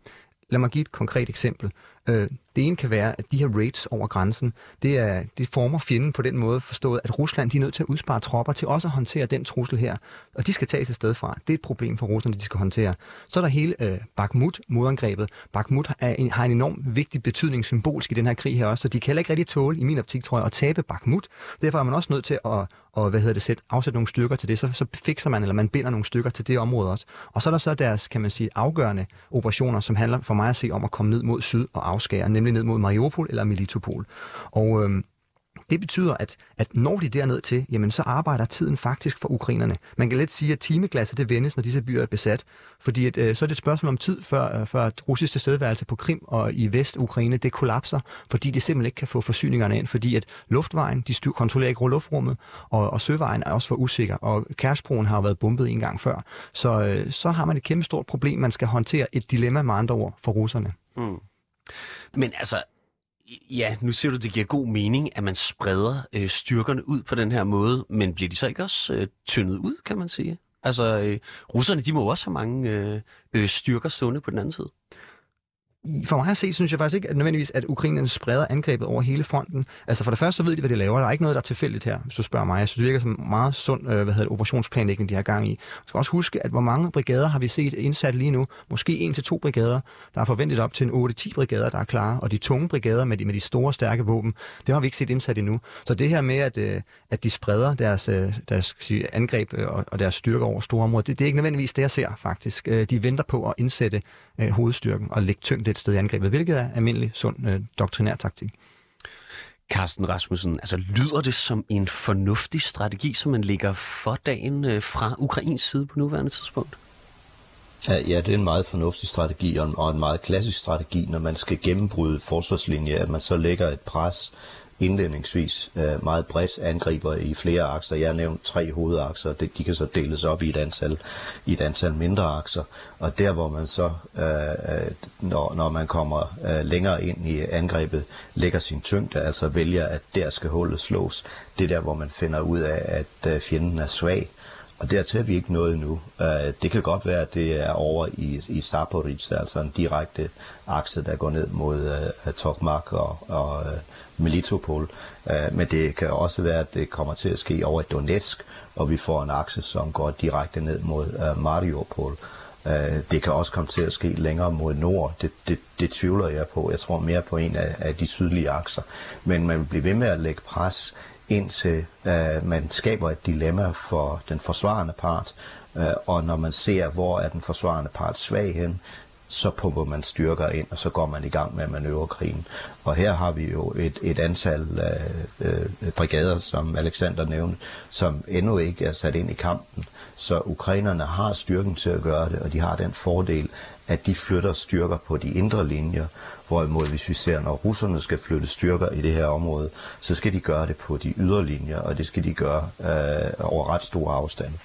Lad 0.50 0.58
mig 0.58 0.70
give 0.70 0.80
et 0.80 0.92
konkret 0.92 1.28
eksempel. 1.28 1.72
Øh, 2.08 2.28
det 2.56 2.66
ene 2.66 2.76
kan 2.76 2.90
være, 2.90 3.14
at 3.18 3.24
de 3.32 3.38
her 3.38 3.48
raids 3.48 3.86
over 3.86 4.06
grænsen, 4.06 4.52
det, 4.82 4.98
er, 4.98 5.22
det 5.38 5.48
former 5.48 5.78
fjenden 5.78 6.12
på 6.12 6.22
den 6.22 6.36
måde 6.36 6.60
forstået, 6.60 7.00
at 7.04 7.18
Rusland 7.18 7.50
de 7.50 7.56
er 7.56 7.60
nødt 7.60 7.74
til 7.74 7.82
at 7.82 7.86
udspare 7.86 8.20
tropper 8.20 8.52
til 8.52 8.68
også 8.68 8.88
at 8.88 8.92
håndtere 8.92 9.26
den 9.26 9.44
trussel 9.44 9.78
her. 9.78 9.96
Og 10.34 10.46
de 10.46 10.52
skal 10.52 10.68
tages 10.68 10.88
et 10.88 10.94
sted 10.94 11.14
fra. 11.14 11.38
Det 11.46 11.52
er 11.52 11.54
et 11.54 11.62
problem 11.62 11.98
for 11.98 12.06
russerne, 12.06 12.34
de 12.36 12.42
skal 12.42 12.58
håndtere. 12.58 12.94
Så 13.28 13.40
er 13.40 13.42
der 13.42 13.48
hele 13.48 13.74
øh, 13.82 13.98
Bakhmut, 14.16 14.60
modangrebet. 14.68 15.30
Bakhmut 15.52 15.92
er 16.00 16.14
en, 16.14 16.30
har 16.30 16.44
en 16.44 16.52
enorm 16.52 16.82
vigtig 16.86 17.22
betydning 17.22 17.64
symbolsk 17.64 18.12
i 18.12 18.14
den 18.14 18.26
her 18.26 18.34
krig 18.34 18.58
her 18.58 18.66
også, 18.66 18.82
så 18.82 18.88
de 18.88 19.00
kan 19.00 19.06
heller 19.06 19.20
ikke 19.20 19.30
rigtig 19.30 19.46
tåle, 19.46 19.78
i 19.78 19.84
min 19.84 19.98
optik 19.98 20.24
tror 20.24 20.38
jeg, 20.38 20.46
at 20.46 20.52
tabe 20.52 20.82
Bakhmut. 20.82 21.28
Derfor 21.62 21.78
er 21.78 21.82
man 21.82 21.94
også 21.94 22.12
nødt 22.12 22.24
til 22.24 22.38
at, 22.44 22.66
og 22.92 23.10
hvad 23.10 23.20
hedder 23.20 23.34
det, 23.34 23.42
sætte, 23.42 23.62
afsætte 23.70 23.94
nogle 23.94 24.08
stykker 24.08 24.36
til 24.36 24.48
det, 24.48 24.58
så, 24.58 24.70
så 24.72 24.86
fikser 25.04 25.30
man, 25.30 25.42
eller 25.42 25.54
man 25.54 25.68
binder 25.68 25.90
nogle 25.90 26.04
stykker 26.04 26.30
til 26.30 26.46
det 26.46 26.58
område 26.58 26.90
også. 26.90 27.04
Og 27.32 27.42
så 27.42 27.48
er 27.48 27.50
der 27.50 27.58
så 27.58 27.74
deres, 27.74 28.08
kan 28.08 28.20
man 28.20 28.30
sige, 28.30 28.50
afgørende 28.54 29.06
operationer, 29.30 29.80
som 29.80 29.96
handler 29.96 30.20
for 30.20 30.34
mig 30.34 30.48
at 30.48 30.56
se 30.56 30.70
om 30.70 30.84
at 30.84 30.90
komme 30.90 31.10
ned 31.10 31.22
mod 31.22 31.42
syd 31.42 31.66
og 31.72 31.90
afskære, 31.90 32.28
nemlig 32.40 32.52
ned 32.52 32.62
mod 32.62 32.78
Mariupol 32.78 33.26
eller 33.30 33.44
Melitopol. 33.44 34.06
Og 34.50 34.84
øhm, 34.84 35.04
det 35.70 35.80
betyder, 35.80 36.14
at, 36.14 36.36
at 36.58 36.68
når 36.74 36.96
de 36.96 37.08
derned 37.08 37.40
til, 37.40 37.66
jamen 37.70 37.90
så 37.90 38.02
arbejder 38.02 38.44
tiden 38.44 38.76
faktisk 38.76 39.18
for 39.18 39.30
ukrainerne. 39.30 39.76
Man 39.96 40.10
kan 40.10 40.18
let 40.18 40.30
sige, 40.30 40.52
at 40.52 40.58
timeglasset 40.58 41.18
det 41.18 41.30
vendes, 41.30 41.56
når 41.56 41.62
disse 41.62 41.82
byer 41.82 42.02
er 42.02 42.06
besat. 42.06 42.44
Fordi 42.80 43.06
at, 43.06 43.16
øh, 43.16 43.36
så 43.36 43.44
er 43.44 43.46
det 43.46 43.52
et 43.52 43.58
spørgsmål 43.58 43.88
om 43.88 43.96
tid, 43.96 44.22
før, 44.22 44.60
øh, 44.60 44.66
før 44.66 44.82
at 44.82 45.08
russisk 45.08 45.32
tilstedeværelse 45.32 45.84
på 45.84 45.96
Krim 45.96 46.20
og 46.22 46.54
i 46.54 46.72
Vest-Ukraine, 46.72 47.36
det 47.36 47.52
kollapser, 47.52 48.00
fordi 48.30 48.50
de 48.50 48.60
simpelthen 48.60 48.86
ikke 48.86 48.96
kan 48.96 49.08
få 49.08 49.20
forsyningerne 49.20 49.78
ind, 49.78 49.86
fordi 49.86 50.16
at 50.16 50.24
luftvejen, 50.48 51.00
de 51.00 51.14
styr, 51.14 51.30
kontrollerer 51.30 51.68
ikke 51.68 51.88
luftrummet, 51.88 52.36
og, 52.70 52.90
og 52.90 53.00
søvejen 53.00 53.42
er 53.46 53.52
også 53.52 53.68
for 53.68 53.76
usikker, 53.76 54.14
og 54.14 54.46
Kærsbroen 54.56 55.06
har 55.06 55.20
været 55.20 55.38
bombet 55.38 55.70
en 55.70 55.80
gang 55.80 56.00
før. 56.00 56.24
Så, 56.52 56.84
øh, 56.84 57.12
så 57.12 57.30
har 57.30 57.44
man 57.44 57.56
et 57.56 57.62
kæmpe 57.62 57.84
stort 57.84 58.06
problem, 58.06 58.38
man 58.38 58.52
skal 58.52 58.68
håndtere 58.68 59.06
et 59.16 59.30
dilemma 59.30 59.62
med 59.62 59.74
andre 59.74 59.94
ord 59.94 60.14
for 60.24 60.32
russerne. 60.32 60.72
Mm. 60.96 61.18
Men 62.14 62.32
altså, 62.36 62.62
Ja, 63.50 63.76
nu 63.80 63.92
siger 63.92 64.12
du, 64.12 64.18
det 64.18 64.32
giver 64.32 64.46
god 64.46 64.66
mening, 64.66 65.16
at 65.16 65.24
man 65.24 65.34
spreder 65.34 66.02
øh, 66.12 66.28
styrkerne 66.28 66.88
ud 66.88 67.02
på 67.02 67.14
den 67.14 67.32
her 67.32 67.44
måde, 67.44 67.86
men 67.88 68.14
bliver 68.14 68.28
de 68.28 68.36
så 68.36 68.46
ikke 68.46 68.62
også 68.62 68.94
øh, 68.94 69.06
tyndet 69.26 69.56
ud, 69.56 69.76
kan 69.84 69.98
man 69.98 70.08
sige? 70.08 70.38
Altså, 70.62 70.98
øh, 70.98 71.18
russerne, 71.54 71.80
de 71.80 71.92
må 71.92 72.10
også 72.10 72.26
have 72.26 72.32
mange 72.32 72.70
øh, 72.70 73.00
øh, 73.32 73.48
styrker 73.48 73.88
stående 73.88 74.20
på 74.20 74.30
den 74.30 74.38
anden 74.38 74.52
side 74.52 74.68
for 76.04 76.16
mig 76.16 76.30
at 76.30 76.36
se, 76.36 76.52
synes 76.52 76.72
jeg 76.72 76.78
faktisk 76.78 76.94
ikke 76.94 77.10
at 77.10 77.16
nødvendigvis, 77.16 77.50
at 77.54 77.64
ukrainerne 77.64 78.08
spreder 78.08 78.46
angrebet 78.50 78.86
over 78.86 79.02
hele 79.02 79.24
fronten. 79.24 79.66
Altså 79.86 80.04
for 80.04 80.10
det 80.10 80.18
første, 80.18 80.36
så 80.36 80.42
ved 80.42 80.56
de, 80.56 80.60
hvad 80.60 80.70
de 80.70 80.74
laver. 80.74 80.98
Der 80.98 81.06
er 81.06 81.10
ikke 81.10 81.24
noget, 81.24 81.34
der 81.34 81.40
er 81.40 81.42
tilfældigt 81.42 81.84
her, 81.84 81.98
hvis 81.98 82.14
du 82.14 82.22
spørger 82.22 82.46
mig. 82.46 82.58
Jeg 82.58 82.68
synes, 82.68 82.82
det 82.82 82.86
virker 82.86 83.00
som 83.00 83.20
meget 83.28 83.54
sund 83.54 83.88
øh, 83.88 83.94
hvad 83.94 84.04
hedder 84.04 84.28
det, 84.28 84.32
operationsplanlægning, 84.32 85.08
de 85.08 85.14
har 85.14 85.22
gang 85.22 85.46
i. 85.46 85.50
Man 85.50 85.58
skal 85.86 85.98
også 85.98 86.10
huske, 86.10 86.44
at 86.44 86.50
hvor 86.50 86.60
mange 86.60 86.90
brigader 86.90 87.28
har 87.28 87.38
vi 87.38 87.48
set 87.48 87.72
indsat 87.72 88.14
lige 88.14 88.30
nu? 88.30 88.46
Måske 88.70 88.98
en 88.98 89.12
til 89.12 89.24
to 89.24 89.38
brigader. 89.38 89.80
Der 90.14 90.20
er 90.20 90.24
forventet 90.24 90.58
op 90.58 90.74
til 90.74 90.86
en 90.86 91.10
8-10 91.10 91.32
brigader, 91.34 91.68
der 91.68 91.78
er 91.78 91.84
klar. 91.84 92.18
Og 92.18 92.30
de 92.30 92.38
tunge 92.38 92.68
brigader 92.68 93.04
med 93.04 93.16
de, 93.16 93.24
med 93.24 93.34
de 93.34 93.40
store, 93.40 93.72
stærke 93.72 94.04
våben, 94.04 94.34
det 94.66 94.72
har 94.72 94.80
vi 94.80 94.86
ikke 94.86 94.96
set 94.96 95.10
indsat 95.10 95.38
endnu. 95.38 95.60
Så 95.86 95.94
det 95.94 96.08
her 96.08 96.20
med, 96.20 96.36
at, 96.36 96.58
øh, 96.58 96.82
at 97.10 97.24
de 97.24 97.30
spreder 97.30 97.74
deres, 97.74 98.08
øh, 98.08 98.34
deres 98.48 98.76
sige, 98.80 99.14
angreb 99.14 99.54
øh, 99.54 99.66
og, 99.68 99.84
og 99.86 99.98
deres 99.98 100.14
styrker 100.14 100.46
over 100.46 100.60
store 100.60 100.84
områder, 100.84 101.02
det, 101.02 101.18
det 101.18 101.24
er 101.24 101.26
ikke 101.26 101.36
nødvendigvis 101.36 101.72
det, 101.72 101.82
jeg 101.82 101.90
ser 101.90 102.08
faktisk. 102.18 102.68
Øh, 102.68 102.86
de 102.90 103.02
venter 103.02 103.24
på 103.28 103.48
at 103.48 103.54
indsætte 103.58 104.02
øh, 104.38 104.50
hovedstyrken 104.50 105.08
og 105.10 105.22
lægge 105.22 105.40
tyngde 105.40 105.69
et 105.70 105.78
sted 105.78 105.94
i 105.94 105.96
angrebet, 105.96 106.30
hvilket 106.30 106.58
er 106.58 106.68
almindelig 106.74 107.10
sund 107.14 107.48
øh, 107.48 107.60
doktrinær 107.78 108.16
taktik. 108.16 108.50
Carsten 109.70 110.08
Rasmussen, 110.08 110.60
altså 110.60 110.76
lyder 110.76 111.20
det 111.20 111.34
som 111.34 111.64
en 111.68 111.88
fornuftig 111.88 112.62
strategi, 112.62 113.14
som 113.14 113.32
man 113.32 113.44
ligger 113.44 113.72
for 113.72 114.18
dagen 114.26 114.64
øh, 114.64 114.82
fra 114.82 115.14
Ukrains 115.18 115.62
side 115.62 115.86
på 115.86 115.98
nuværende 115.98 116.30
tidspunkt? 116.30 116.76
Ja, 117.88 117.98
ja, 117.98 118.16
det 118.20 118.28
er 118.28 118.34
en 118.34 118.44
meget 118.44 118.66
fornuftig 118.66 119.08
strategi 119.08 119.56
og 119.56 119.68
en, 119.68 119.74
og 119.76 119.90
en 119.90 119.98
meget 119.98 120.20
klassisk 120.20 120.58
strategi, 120.58 121.06
når 121.08 121.18
man 121.18 121.36
skal 121.36 121.58
gennembryde 121.62 122.20
forsvarslinje, 122.20 122.94
at 122.94 123.08
man 123.08 123.20
så 123.20 123.36
lægger 123.36 123.68
et 123.68 123.80
pres 123.80 124.32
indledningsvis 124.80 125.70
øh, 125.76 126.04
meget 126.04 126.26
bredt 126.26 126.58
angriber 126.58 127.14
i 127.14 127.34
flere 127.34 127.62
akser. 127.62 127.96
Jeg 127.96 128.08
har 128.08 128.14
nævnt 128.14 128.44
tre 128.44 128.72
hovedakser, 128.72 129.32
det, 129.32 129.58
de 129.58 129.64
kan 129.64 129.74
så 129.74 129.86
deles 129.94 130.24
op 130.24 130.42
i 130.42 130.48
et 130.48 130.56
antal, 130.56 130.98
i 131.46 131.52
et 131.52 131.60
antal 131.60 131.94
mindre 131.94 132.24
akser. 132.24 132.64
Og 132.98 133.18
der 133.18 133.32
hvor 133.32 133.48
man 133.48 133.66
så, 133.66 133.90
øh, 134.18 134.24
øh 134.24 134.90
når, 135.20 135.54
når 135.54 135.68
man 135.68 135.86
kommer 135.86 136.36
øh, 136.44 136.64
længere 136.64 137.04
ind 137.04 137.26
i 137.26 137.40
angrebet, 137.40 138.04
lægger 138.34 138.58
sin 138.58 138.80
tyngde, 138.80 139.20
altså 139.20 139.48
vælger, 139.48 139.86
at 139.86 140.00
der 140.14 140.30
skal 140.30 140.50
hullet 140.50 140.80
slås, 140.80 141.24
det 141.58 141.64
er 141.64 141.68
der, 141.68 141.80
hvor 141.80 141.94
man 141.94 142.10
finder 142.10 142.40
ud 142.40 142.60
af, 142.60 142.82
at 142.86 143.32
øh, 143.32 143.40
fjenden 143.40 143.78
er 143.78 143.86
svag. 143.86 144.30
Og 144.80 144.90
dertil 144.90 145.20
er 145.20 145.24
vi 145.24 145.34
ikke 145.34 145.52
nået 145.52 145.78
nu. 145.78 146.00
Øh, 146.20 146.52
det 146.62 146.70
kan 146.70 146.82
godt 146.82 147.06
være, 147.06 147.20
at 147.20 147.34
det 147.34 147.60
er 147.60 147.72
over 147.72 148.06
i, 148.12 148.44
i 148.48 148.60
Zaporizhzhia, 148.60 149.38
altså 149.38 149.60
en 149.60 149.72
direkte 149.76 150.30
akse, 150.66 151.02
der 151.02 151.16
går 151.16 151.30
ned 151.30 151.46
mod 151.46 151.90
uh, 152.26 152.32
Tokmak 152.32 152.92
og, 152.92 153.18
og 153.28 153.60
uh, 153.60 154.24
Melitopol. 154.24 154.90
Uh, 155.24 155.56
men 155.56 155.66
det 155.66 155.96
kan 155.96 156.10
også 156.10 156.42
være, 156.42 156.60
at 156.60 156.74
det 156.74 156.90
kommer 156.90 157.14
til 157.14 157.28
at 157.28 157.38
ske 157.38 157.66
over 157.66 157.80
i 157.80 157.84
Donetsk, 157.92 158.42
og 158.76 158.90
vi 158.90 158.96
får 158.96 159.22
en 159.22 159.30
akse, 159.30 159.62
som 159.62 159.92
går 159.92 160.10
direkte 160.10 160.60
ned 160.60 160.80
mod 160.80 161.06
uh, 161.06 161.42
Mariupol. 161.42 162.16
Uh, 162.64 162.72
det 163.10 163.22
kan 163.22 163.32
også 163.32 163.52
komme 163.52 163.68
til 163.68 163.82
at 163.82 163.92
ske 163.92 164.08
længere 164.08 164.52
mod 164.52 164.74
nord. 164.74 165.14
Det, 165.20 165.30
det, 165.48 165.58
det 165.80 165.90
tvivler 165.90 166.28
jeg 166.28 166.48
på. 166.48 166.70
Jeg 166.70 166.80
tror 166.80 166.98
mere 166.98 167.22
på 167.22 167.36
en 167.36 167.56
af, 167.56 167.74
af 167.78 167.94
de 167.94 168.06
sydlige 168.06 168.50
akser. 168.50 168.82
Men 169.24 169.46
man 169.46 169.58
vil 169.58 169.64
blive 169.64 169.84
ved 169.84 169.94
med 169.94 170.06
at 170.06 170.20
lægge 170.20 170.40
pres 170.40 170.94
indtil 171.30 171.86
øh, 172.04 172.46
man 172.46 172.70
skaber 172.70 173.10
et 173.10 173.26
dilemma 173.26 173.70
for 173.70 174.22
den 174.28 174.38
forsvarende 174.38 174.92
part, 174.98 175.34
øh, 175.76 175.84
og 176.06 176.24
når 176.24 176.36
man 176.36 176.52
ser, 176.52 176.90
hvor 176.90 177.20
er 177.20 177.28
den 177.28 177.40
forsvarende 177.40 177.90
part 177.94 178.18
svag 178.18 178.54
hen, 178.54 178.80
så 179.28 179.50
pumper 179.50 179.84
man 179.84 180.02
styrker 180.02 180.48
ind, 180.48 180.66
og 180.70 180.78
så 180.78 180.90
går 180.90 181.06
man 181.06 181.24
i 181.24 181.28
gang 181.28 181.56
med 181.56 181.66
manøvrekrigen. 181.66 182.46
Og 182.84 182.94
her 182.94 183.12
har 183.12 183.32
vi 183.32 183.50
jo 183.50 183.72
et, 183.76 183.98
et 184.02 184.18
antal 184.18 184.66
øh, 185.40 185.50
øh, 185.80 185.92
brigader, 185.96 186.38
som 186.38 186.76
Alexander 186.76 187.26
nævnte, 187.26 187.56
som 187.90 188.24
endnu 188.28 188.58
ikke 188.58 188.84
er 188.84 188.92
sat 188.92 189.14
ind 189.14 189.30
i 189.30 189.34
kampen. 189.34 189.84
Så 190.16 190.42
ukrainerne 190.44 191.04
har 191.04 191.32
styrken 191.32 191.74
til 191.74 191.90
at 191.90 192.02
gøre 192.02 192.28
det, 192.28 192.38
og 192.38 192.52
de 192.52 192.60
har 192.60 192.76
den 192.76 192.92
fordel, 192.92 193.48
at 193.90 194.06
de 194.06 194.14
flytter 194.14 194.52
styrker 194.52 194.96
på 194.96 195.16
de 195.16 195.30
indre 195.30 195.68
linjer, 195.68 196.06
Hvorimod, 196.50 196.88
hvis 196.88 197.08
vi 197.08 197.14
ser, 197.14 197.40
når 197.40 197.52
russerne 197.52 198.00
skal 198.00 198.18
flytte 198.18 198.46
styrker 198.46 198.88
i 198.90 199.02
det 199.02 199.14
her 199.14 199.26
område, 199.26 199.70
så 200.00 200.14
skal 200.14 200.32
de 200.32 200.40
gøre 200.40 200.66
det 200.66 200.76
på 200.76 200.96
de 200.96 201.14
ydre 201.16 201.46
linjer, 201.46 201.78
og 201.78 201.98
det 201.98 202.06
skal 202.06 202.24
de 202.24 202.34
gøre 202.34 202.70
øh, 202.80 203.32
over 203.38 203.74
ret 203.74 203.82
store 203.82 204.14
afstande. 204.14 204.58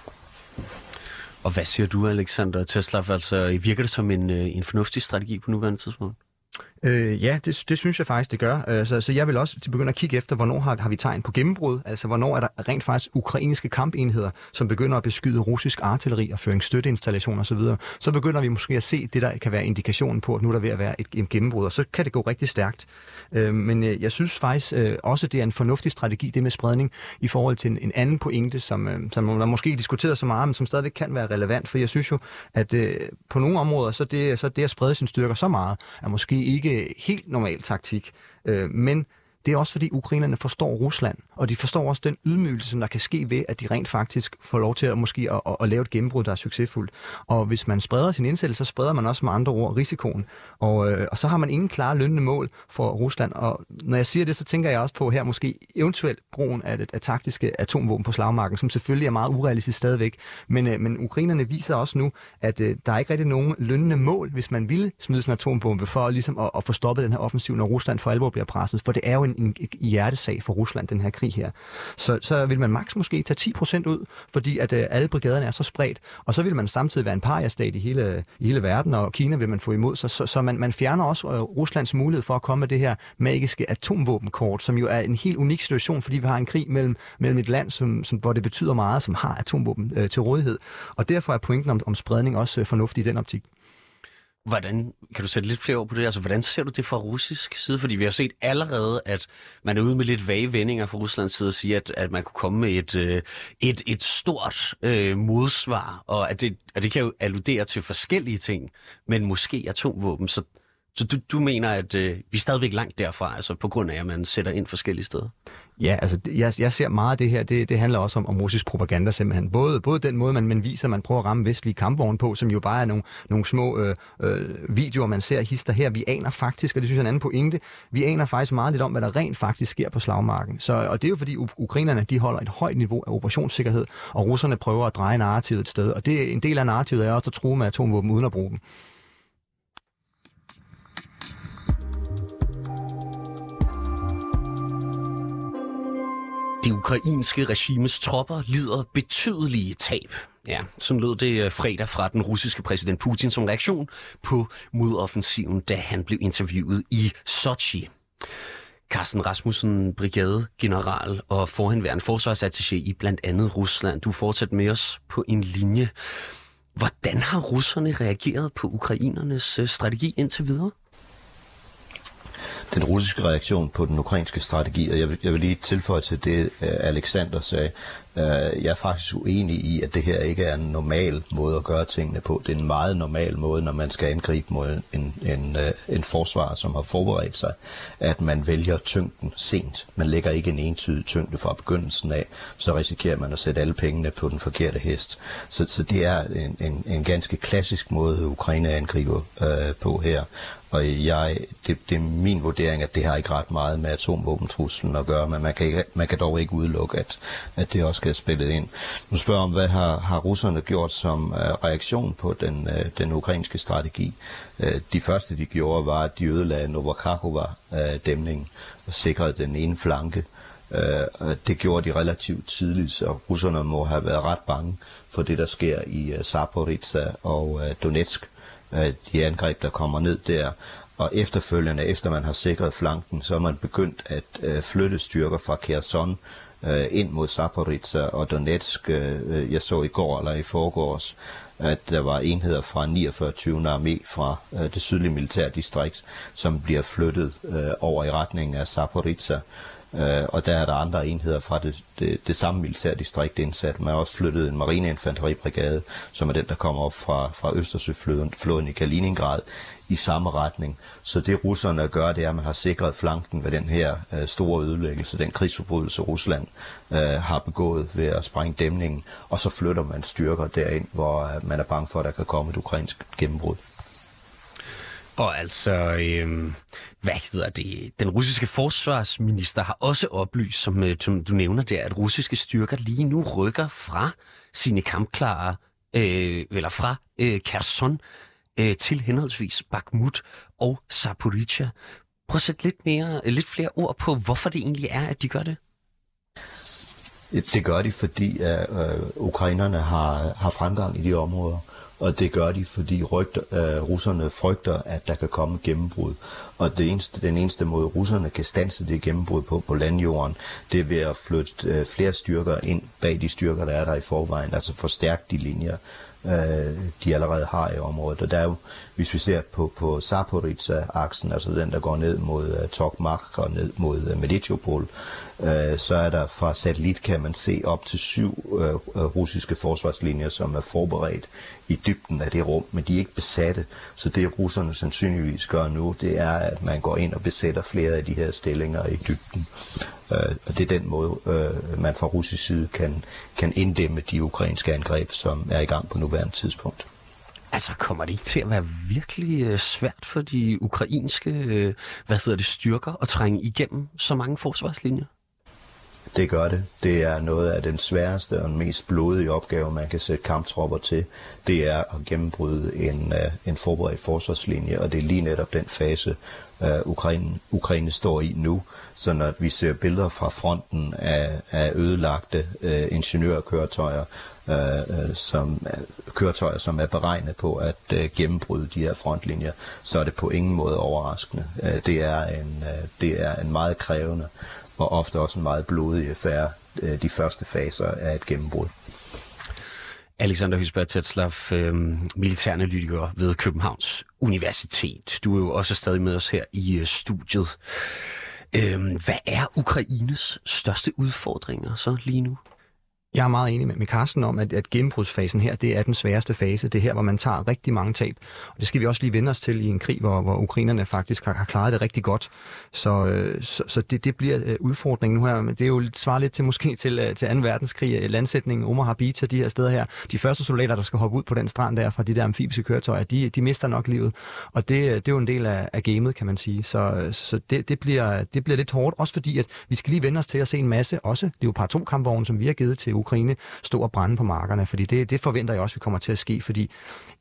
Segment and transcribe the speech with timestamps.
[1.44, 3.04] Og hvad siger du, Alexander Teslav?
[3.10, 6.18] Altså, virker det som en, øh, en fornuftig strategi på nuværende tidspunkt?
[6.84, 8.62] Øh, ja, det, det synes jeg faktisk, det gør.
[8.68, 11.22] Øh, så, så jeg vil også begynde at kigge efter, hvornår har, har vi tegn
[11.22, 11.80] på gennembrud?
[11.86, 16.40] Altså, hvornår er der rent faktisk ukrainske kampenheder, som begynder at beskyde russisk artilleri og
[16.40, 17.58] føre støtteinstallationer osv.
[17.58, 20.50] Så, så begynder vi måske at se det, der kan være indikationen på, at nu
[20.50, 22.86] er der ved at være et, et gennembrud, og så kan det gå rigtig stærkt.
[23.32, 26.52] Øh, men øh, jeg synes faktisk øh, også, det er en fornuftig strategi, det med
[26.52, 30.26] spredning, i forhold til en, en anden pointe, som, øh, som der måske diskuteret så
[30.26, 32.20] meget, men som stadigvæk kan være relevant, for jeg synes jo,
[32.54, 32.96] at øh,
[33.30, 36.44] på nogle områder, så det, så det at sprede sine styrker så meget, er måske
[36.44, 38.12] ikke ikke helt normal taktik.
[38.46, 39.06] Øh, men
[39.46, 42.88] det er også fordi ukrainerne forstår Rusland, og de forstår også den ydmygelse, som der
[42.88, 45.70] kan ske ved, at de rent faktisk får lov til at måske at, at, at
[45.70, 46.92] lave et gennembrud, der er succesfuldt.
[47.28, 50.26] Og hvis man spreder sin indsættelse, så spreder man også med andre ord risikoen.
[50.60, 53.32] Og, øh, og så har man ingen klare lønnende mål for Rusland.
[53.34, 56.86] Og når jeg siger det, så tænker jeg også på her måske eventuelt brugen af,
[56.94, 60.16] af taktiske atomvåben på slagmarken, som selvfølgelig er meget urealistisk stadigvæk.
[60.48, 62.12] Men, øh, men ukrainerne viser også nu,
[62.42, 65.34] at øh, der er ikke rigtig nogen lønnende mål, hvis man vil smide sådan en
[65.34, 68.46] atombombe for ligesom at, at få stoppet den her offensiv, når Rusland for alvor bliver
[68.46, 68.82] presset.
[68.86, 71.52] For det er jo en, en hjertesag for Rusland, den her krig her.
[71.98, 75.52] Så, så vil man maks måske tage 10% ud, fordi at øh, alle brigaderne er
[75.52, 78.94] så spredt, og så vil man samtidig være en pariastat i hele, i hele verden,
[78.94, 80.10] og Kina vil man få imod sig.
[80.10, 82.96] Så, så man, man fjerner også øh, Ruslands mulighed for at komme med det her
[83.18, 86.96] magiske atomvåbenkort, som jo er en helt unik situation, fordi vi har en krig mellem,
[87.20, 90.58] mellem et land, som, som, hvor det betyder meget, som har atomvåben øh, til rådighed.
[90.96, 93.44] Og derfor er pointen om, om spredning også øh, fornuftig i den optik.
[94.46, 96.06] Hvordan, kan du sætte lidt flere ord på det?
[96.06, 97.80] Altså, hvordan ser du det fra russisk side?
[97.80, 99.28] Fordi vi har set allerede, at
[99.64, 102.24] man er ude med lidt vage vendinger fra Ruslands side og siger, at, at man
[102.24, 103.22] kunne komme med et, øh,
[103.60, 108.38] et, et stort øh, modsvar, og at det, at det kan jo alludere til forskellige
[108.38, 108.72] ting,
[109.08, 110.28] men måske atomvåben.
[110.28, 110.42] Så,
[110.98, 114.00] så du, du mener, at øh, vi er stadigvæk langt derfra, altså på grund af,
[114.00, 115.30] at man sætter ind forskellige steder?
[115.82, 118.42] Ja, altså jeg, jeg ser meget af det her, det, det handler også om, om
[118.42, 119.52] russisk propaganda simpelthen.
[119.52, 122.52] Både, både den måde, man, man viser, man prøver at ramme vestlige kampvogne på, som
[122.52, 125.90] jo bare er nogle, nogle små øh, øh, videoer, man ser hister her.
[125.90, 127.60] Vi aner faktisk, og det synes jeg er en anden pointe,
[127.92, 130.60] vi aner faktisk meget lidt om, hvad der rent faktisk sker på slagmarken.
[130.60, 134.26] Så, og det er jo fordi ukrainerne, de holder et højt niveau af operationssikkerhed, og
[134.26, 135.92] russerne prøver at dreje narrativet et sted.
[135.92, 138.50] Og det, en del af narrativet er også at true med atomvåben uden at bruge
[138.50, 138.58] dem.
[146.66, 150.14] Det ukrainske regimes tropper lider betydelige tab.
[150.48, 153.88] Ja, som lød det øh, fredag fra den russiske præsident Putin som reaktion
[154.24, 157.90] på modoffensiven, da han blev interviewet i Sochi.
[158.90, 164.02] Carsten Rasmussen, brigadegeneral og forhenværende forsvarsattaché i blandt andet Rusland.
[164.02, 165.90] Du fortsætter med os på en linje.
[166.74, 170.72] Hvordan har russerne reageret på ukrainernes øh, strategi indtil videre?
[172.74, 176.24] Den russiske reaktion på den ukrainske strategi, og jeg vil, jeg vil lige tilføje til
[176.24, 177.72] det, øh, Alexander sagde.
[178.18, 181.64] Øh, jeg er faktisk uenig i, at det her ikke er en normal måde at
[181.64, 182.42] gøre tingene på.
[182.46, 186.04] Det er en meget normal måde, når man skal angribe mod en, en, øh, en
[186.04, 187.54] forsvar, som har forberedt sig,
[188.00, 189.88] at man vælger tyngden sent.
[189.96, 193.74] Man lægger ikke en entydig tyngde fra begyndelsen af, så risikerer man at sætte alle
[193.74, 195.20] pengene på den forkerte hest.
[195.50, 200.24] Så, så det er en, en, en ganske klassisk måde, Ukraine angriber øh, på her.
[200.76, 204.96] Og jeg, det, det er min vurdering, at det har ikke ret meget med atomvåbentruslen
[204.96, 207.20] at gøre, men man kan, ikke, man kan dog ikke udelukke, at,
[207.56, 208.68] at det også skal spille ind.
[209.10, 213.12] Nu spørger om, hvad har, har russerne gjort som uh, reaktion på den, uh, den
[213.12, 214.14] ukrainske strategi?
[214.60, 218.48] Uh, de første, de gjorde, var, at de ødelagde Novakakova-dæmningen
[218.88, 220.24] og sikrede den ene flanke.
[220.70, 224.78] Uh, det gjorde de relativt tidligt, så russerne må have været ret bange
[225.10, 226.20] for det, der sker i uh,
[227.24, 227.92] og uh,
[228.76, 230.52] af de angreb, der kommer ned der.
[230.98, 235.38] Og efterfølgende, efter man har sikret flanken, så er man begyndt at øh, flytte styrker
[235.38, 236.18] fra Kherson
[236.64, 238.90] øh, ind mod Zaporizhia og Donetsk.
[238.90, 241.16] Øh, jeg så i går eller i forgårs,
[241.60, 243.32] at der var enheder fra 49.
[243.32, 243.76] 20.
[243.76, 246.04] armé fra øh, det sydlige militærdistrikt,
[246.34, 249.40] som bliver flyttet øh, over i retning af Zaporizhia.
[249.98, 253.80] Øh, og der er der andre enheder fra det, det, det samme militærdistrikt indsat.
[253.80, 258.68] Man har også flyttet en marineinfanteribrigade, som er den, der kommer op fra, fra Østersøfloden
[258.68, 259.40] i Kaliningrad,
[259.90, 260.78] i samme retning.
[261.04, 264.28] Så det russerne gør, det er, at man har sikret flanken ved den her øh,
[264.28, 266.48] store ødelæggelse, den krigsforbrydelse Rusland
[266.92, 271.50] øh, har begået ved at sprænge dæmningen, og så flytter man styrker derind, hvor øh,
[271.50, 273.56] man er bange for, at der kan komme et ukrainsk gennembrud.
[275.18, 276.52] Og altså, øh,
[277.06, 277.92] hvad hedder det?
[278.00, 282.78] Den russiske forsvarsminister har også oplyst, som, øh, som du nævner der, at russiske styrker
[282.80, 284.10] lige nu rykker fra
[284.54, 285.56] sine kampklare,
[285.96, 288.02] øh, eller fra øh, Kherson
[288.60, 290.22] øh, til henholdsvis Bakhmut
[290.60, 291.70] og Zaporizhia.
[292.28, 295.22] Prøv at sætte lidt, mere, øh, lidt flere ord på, hvorfor det egentlig er, at
[295.22, 295.58] de gør det.
[297.32, 301.58] Det gør de, fordi at, øh, ukrainerne har, har fremgang i de områder.
[302.00, 306.14] Og det gør de, fordi rygter, øh, russerne frygter, at der kan komme gennembrud.
[306.58, 310.38] Og det eneste, den eneste måde, russerne kan stanse det gennembrud på på landjorden,
[310.72, 313.96] det er ved at flytte øh, flere styrker ind bag de styrker, der er der
[313.96, 314.54] i forvejen.
[314.54, 315.78] Altså forstærke de linjer,
[316.26, 318.22] øh, de allerede har i området.
[318.22, 318.56] Og der er jo,
[318.96, 323.52] hvis vi ser på, på Zaporizhia-aksen, altså den, der går ned mod øh, Tokmak og
[323.52, 324.88] ned mod øh, Melitopol,
[325.40, 329.56] øh, så er der fra satellit, kan man se op til syv øh, øh, russiske
[329.56, 331.30] forsvarslinjer, som er forberedt
[331.68, 333.66] i dybden af det rum, men de er ikke besatte.
[333.96, 337.92] Så det russerne sandsynligvis gør nu, det er, at man går ind og besætter flere
[337.92, 339.46] af de her stillinger i dybden.
[340.12, 343.04] Øh, og det er den måde, øh, man fra russisk side kan,
[343.38, 346.86] kan inddæmme de ukrainske angreb, som er i gang på nuværende tidspunkt.
[347.52, 351.74] Altså, kommer det ikke til at være virkelig øh, svært for de ukrainske øh,
[352.08, 355.06] hvad hedder det, styrker at trænge igennem så mange forsvarslinjer?
[356.16, 356.64] Det gør det.
[356.84, 360.78] Det er noget af den sværeste og den mest blodige opgave, man kan sætte kamptropper
[360.78, 361.06] til.
[361.48, 365.66] Det er at gennembryde en, øh, en forberedt forsvarslinje, og det er lige netop den
[365.66, 366.16] fase,
[366.60, 368.64] uh, Ukraine, Ukraine står i nu.
[368.96, 374.04] Så når vi ser billeder fra fronten af, af ødelagte uh, ingeniørkøretøjer,
[374.48, 379.52] uh, uh, som, uh, køretøjer, som er beregnet på at uh, gennembryde de her frontlinjer,
[379.84, 381.46] så er det på ingen måde overraskende.
[381.64, 384.28] Uh, det, er en, uh, det er en meget krævende
[384.78, 386.50] og ofte også en meget blodig affære,
[386.82, 388.68] øh, de første faser af et gennembrud.
[390.20, 391.76] Alexander Hysberg Tetzlaff, øh,
[392.16, 395.20] militæranalytiker ved Københavns Universitet.
[395.24, 397.58] Du er jo også stadig med os her i øh, studiet.
[398.56, 402.38] Øh, hvad er Ukraines største udfordringer så lige nu?
[403.16, 405.94] Jeg er meget enig med, med Carsten om, at, at gennembrudsfasen her, det er den
[405.94, 406.68] sværeste fase.
[406.68, 408.16] Det er her, hvor man tager rigtig mange tab.
[408.50, 410.86] Og det skal vi også lige vende os til i en krig, hvor, hvor ukrainerne
[410.86, 412.30] faktisk har, har klaret det rigtig godt.
[412.72, 415.42] Så, øh, så, så det, det bliver øh, udfordringen nu her.
[415.42, 417.40] Det er jo lidt, svarer lidt til måske til, øh, til 2.
[417.40, 419.86] verdenskrig, øh, landsætningen Omaha Beach og de her steder her.
[420.12, 422.64] De første soldater, der skal hoppe ud på den strand der fra de der amfibiske
[422.64, 424.16] køretøjer, de, de mister nok livet.
[424.54, 426.64] Og det, øh, det er jo en del af, af gamet, kan man sige.
[426.64, 429.92] Så, øh, så det, det, bliver, det bliver lidt hårdt, også fordi at vi skal
[429.92, 432.54] lige vende os til at se en masse, også Leopard 2 kampvogne, som vi har
[432.54, 435.80] givet til Ukraine stå og brænde på markerne, fordi det, det forventer jeg også, vi
[435.80, 436.72] kommer til at ske, fordi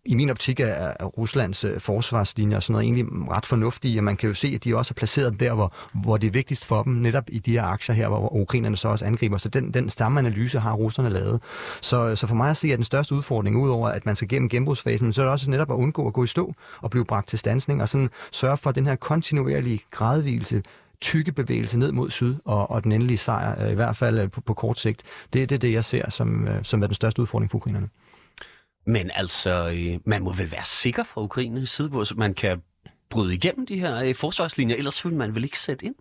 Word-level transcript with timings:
i 0.06 0.14
min 0.14 0.30
optik 0.30 0.60
er, 0.60 1.04
Ruslands 1.04 1.64
øh, 1.64 1.80
forsvarslinjer 1.80 2.56
og 2.56 2.62
sådan 2.62 2.72
noget 2.72 2.84
egentlig 2.84 3.06
ret 3.30 3.46
fornuftige, 3.46 4.00
og 4.00 4.04
man 4.04 4.16
kan 4.16 4.28
jo 4.28 4.34
se, 4.34 4.52
at 4.54 4.64
de 4.64 4.76
også 4.76 4.92
er 4.92 4.94
placeret 4.94 5.40
der, 5.40 5.54
hvor, 5.54 5.74
hvor 5.92 6.16
det 6.16 6.26
er 6.26 6.30
vigtigst 6.30 6.66
for 6.66 6.82
dem, 6.82 6.92
netop 6.92 7.24
i 7.28 7.38
de 7.38 7.50
her 7.50 7.62
aktier 7.62 7.94
her, 7.94 8.08
hvor 8.08 8.34
ukrainerne 8.34 8.76
så 8.76 8.88
også 8.88 9.04
angriber. 9.04 9.38
Så 9.38 9.48
den, 9.48 9.74
den 9.74 9.90
stammeanalyse 9.90 10.58
har 10.58 10.72
russerne 10.72 11.10
lavet. 11.10 11.40
Så, 11.80 12.16
så 12.16 12.26
for 12.26 12.34
mig 12.34 12.50
at 12.50 12.56
se, 12.56 12.68
at 12.72 12.76
den 12.76 12.84
største 12.84 13.14
udfordring, 13.14 13.56
udover 13.56 13.88
at 13.88 14.06
man 14.06 14.16
skal 14.16 14.28
gennem 14.28 14.48
genbrugsfasen, 14.48 15.12
så 15.12 15.22
er 15.22 15.24
det 15.24 15.32
også 15.32 15.50
netop 15.50 15.70
at 15.70 15.74
undgå 15.74 16.06
at 16.06 16.12
gå 16.12 16.24
i 16.24 16.26
stå 16.26 16.54
og 16.80 16.90
blive 16.90 17.04
bragt 17.04 17.28
til 17.28 17.38
stansning, 17.38 17.82
og 17.82 17.88
sådan 17.88 18.10
sørge 18.32 18.56
for 18.56 18.72
den 18.72 18.86
her 18.86 18.96
kontinuerlige 18.96 19.80
gradvise 19.90 20.62
tykke 21.04 21.32
bevægelse 21.32 21.78
ned 21.78 21.92
mod 21.92 22.10
syd, 22.10 22.34
og, 22.44 22.70
og 22.70 22.84
den 22.84 22.92
endelige 22.92 23.18
sejr, 23.18 23.68
i 23.68 23.74
hvert 23.74 23.96
fald 23.96 24.18
øh, 24.18 24.30
på, 24.30 24.40
på 24.40 24.54
kort 24.54 24.78
sigt. 24.78 25.02
Det, 25.32 25.50
det 25.50 25.54
er 25.54 25.58
det, 25.58 25.72
jeg 25.72 25.84
ser 25.84 26.10
som, 26.10 26.48
øh, 26.48 26.64
som 26.64 26.82
er 26.82 26.86
den 26.86 26.94
største 26.94 27.22
udfordring 27.22 27.50
for 27.50 27.58
ukrainerne. 27.58 27.88
Men 28.86 29.10
altså, 29.14 29.70
øh, 29.70 30.00
man 30.04 30.22
må 30.22 30.32
vel 30.32 30.50
være 30.50 30.64
sikker 30.64 31.04
fra 31.04 31.22
Ukraines 31.22 31.70
side 31.70 31.90
på, 31.90 32.00
at 32.00 32.12
man 32.16 32.34
kan 32.34 32.62
bryde 33.10 33.34
igennem 33.34 33.66
de 33.66 33.80
her 33.80 34.14
forsvarslinjer, 34.14 34.76
ellers 34.76 35.04
vil 35.04 35.14
man 35.14 35.34
vel 35.34 35.44
ikke 35.44 35.58
sætte 35.58 35.86
ind? 35.86 35.94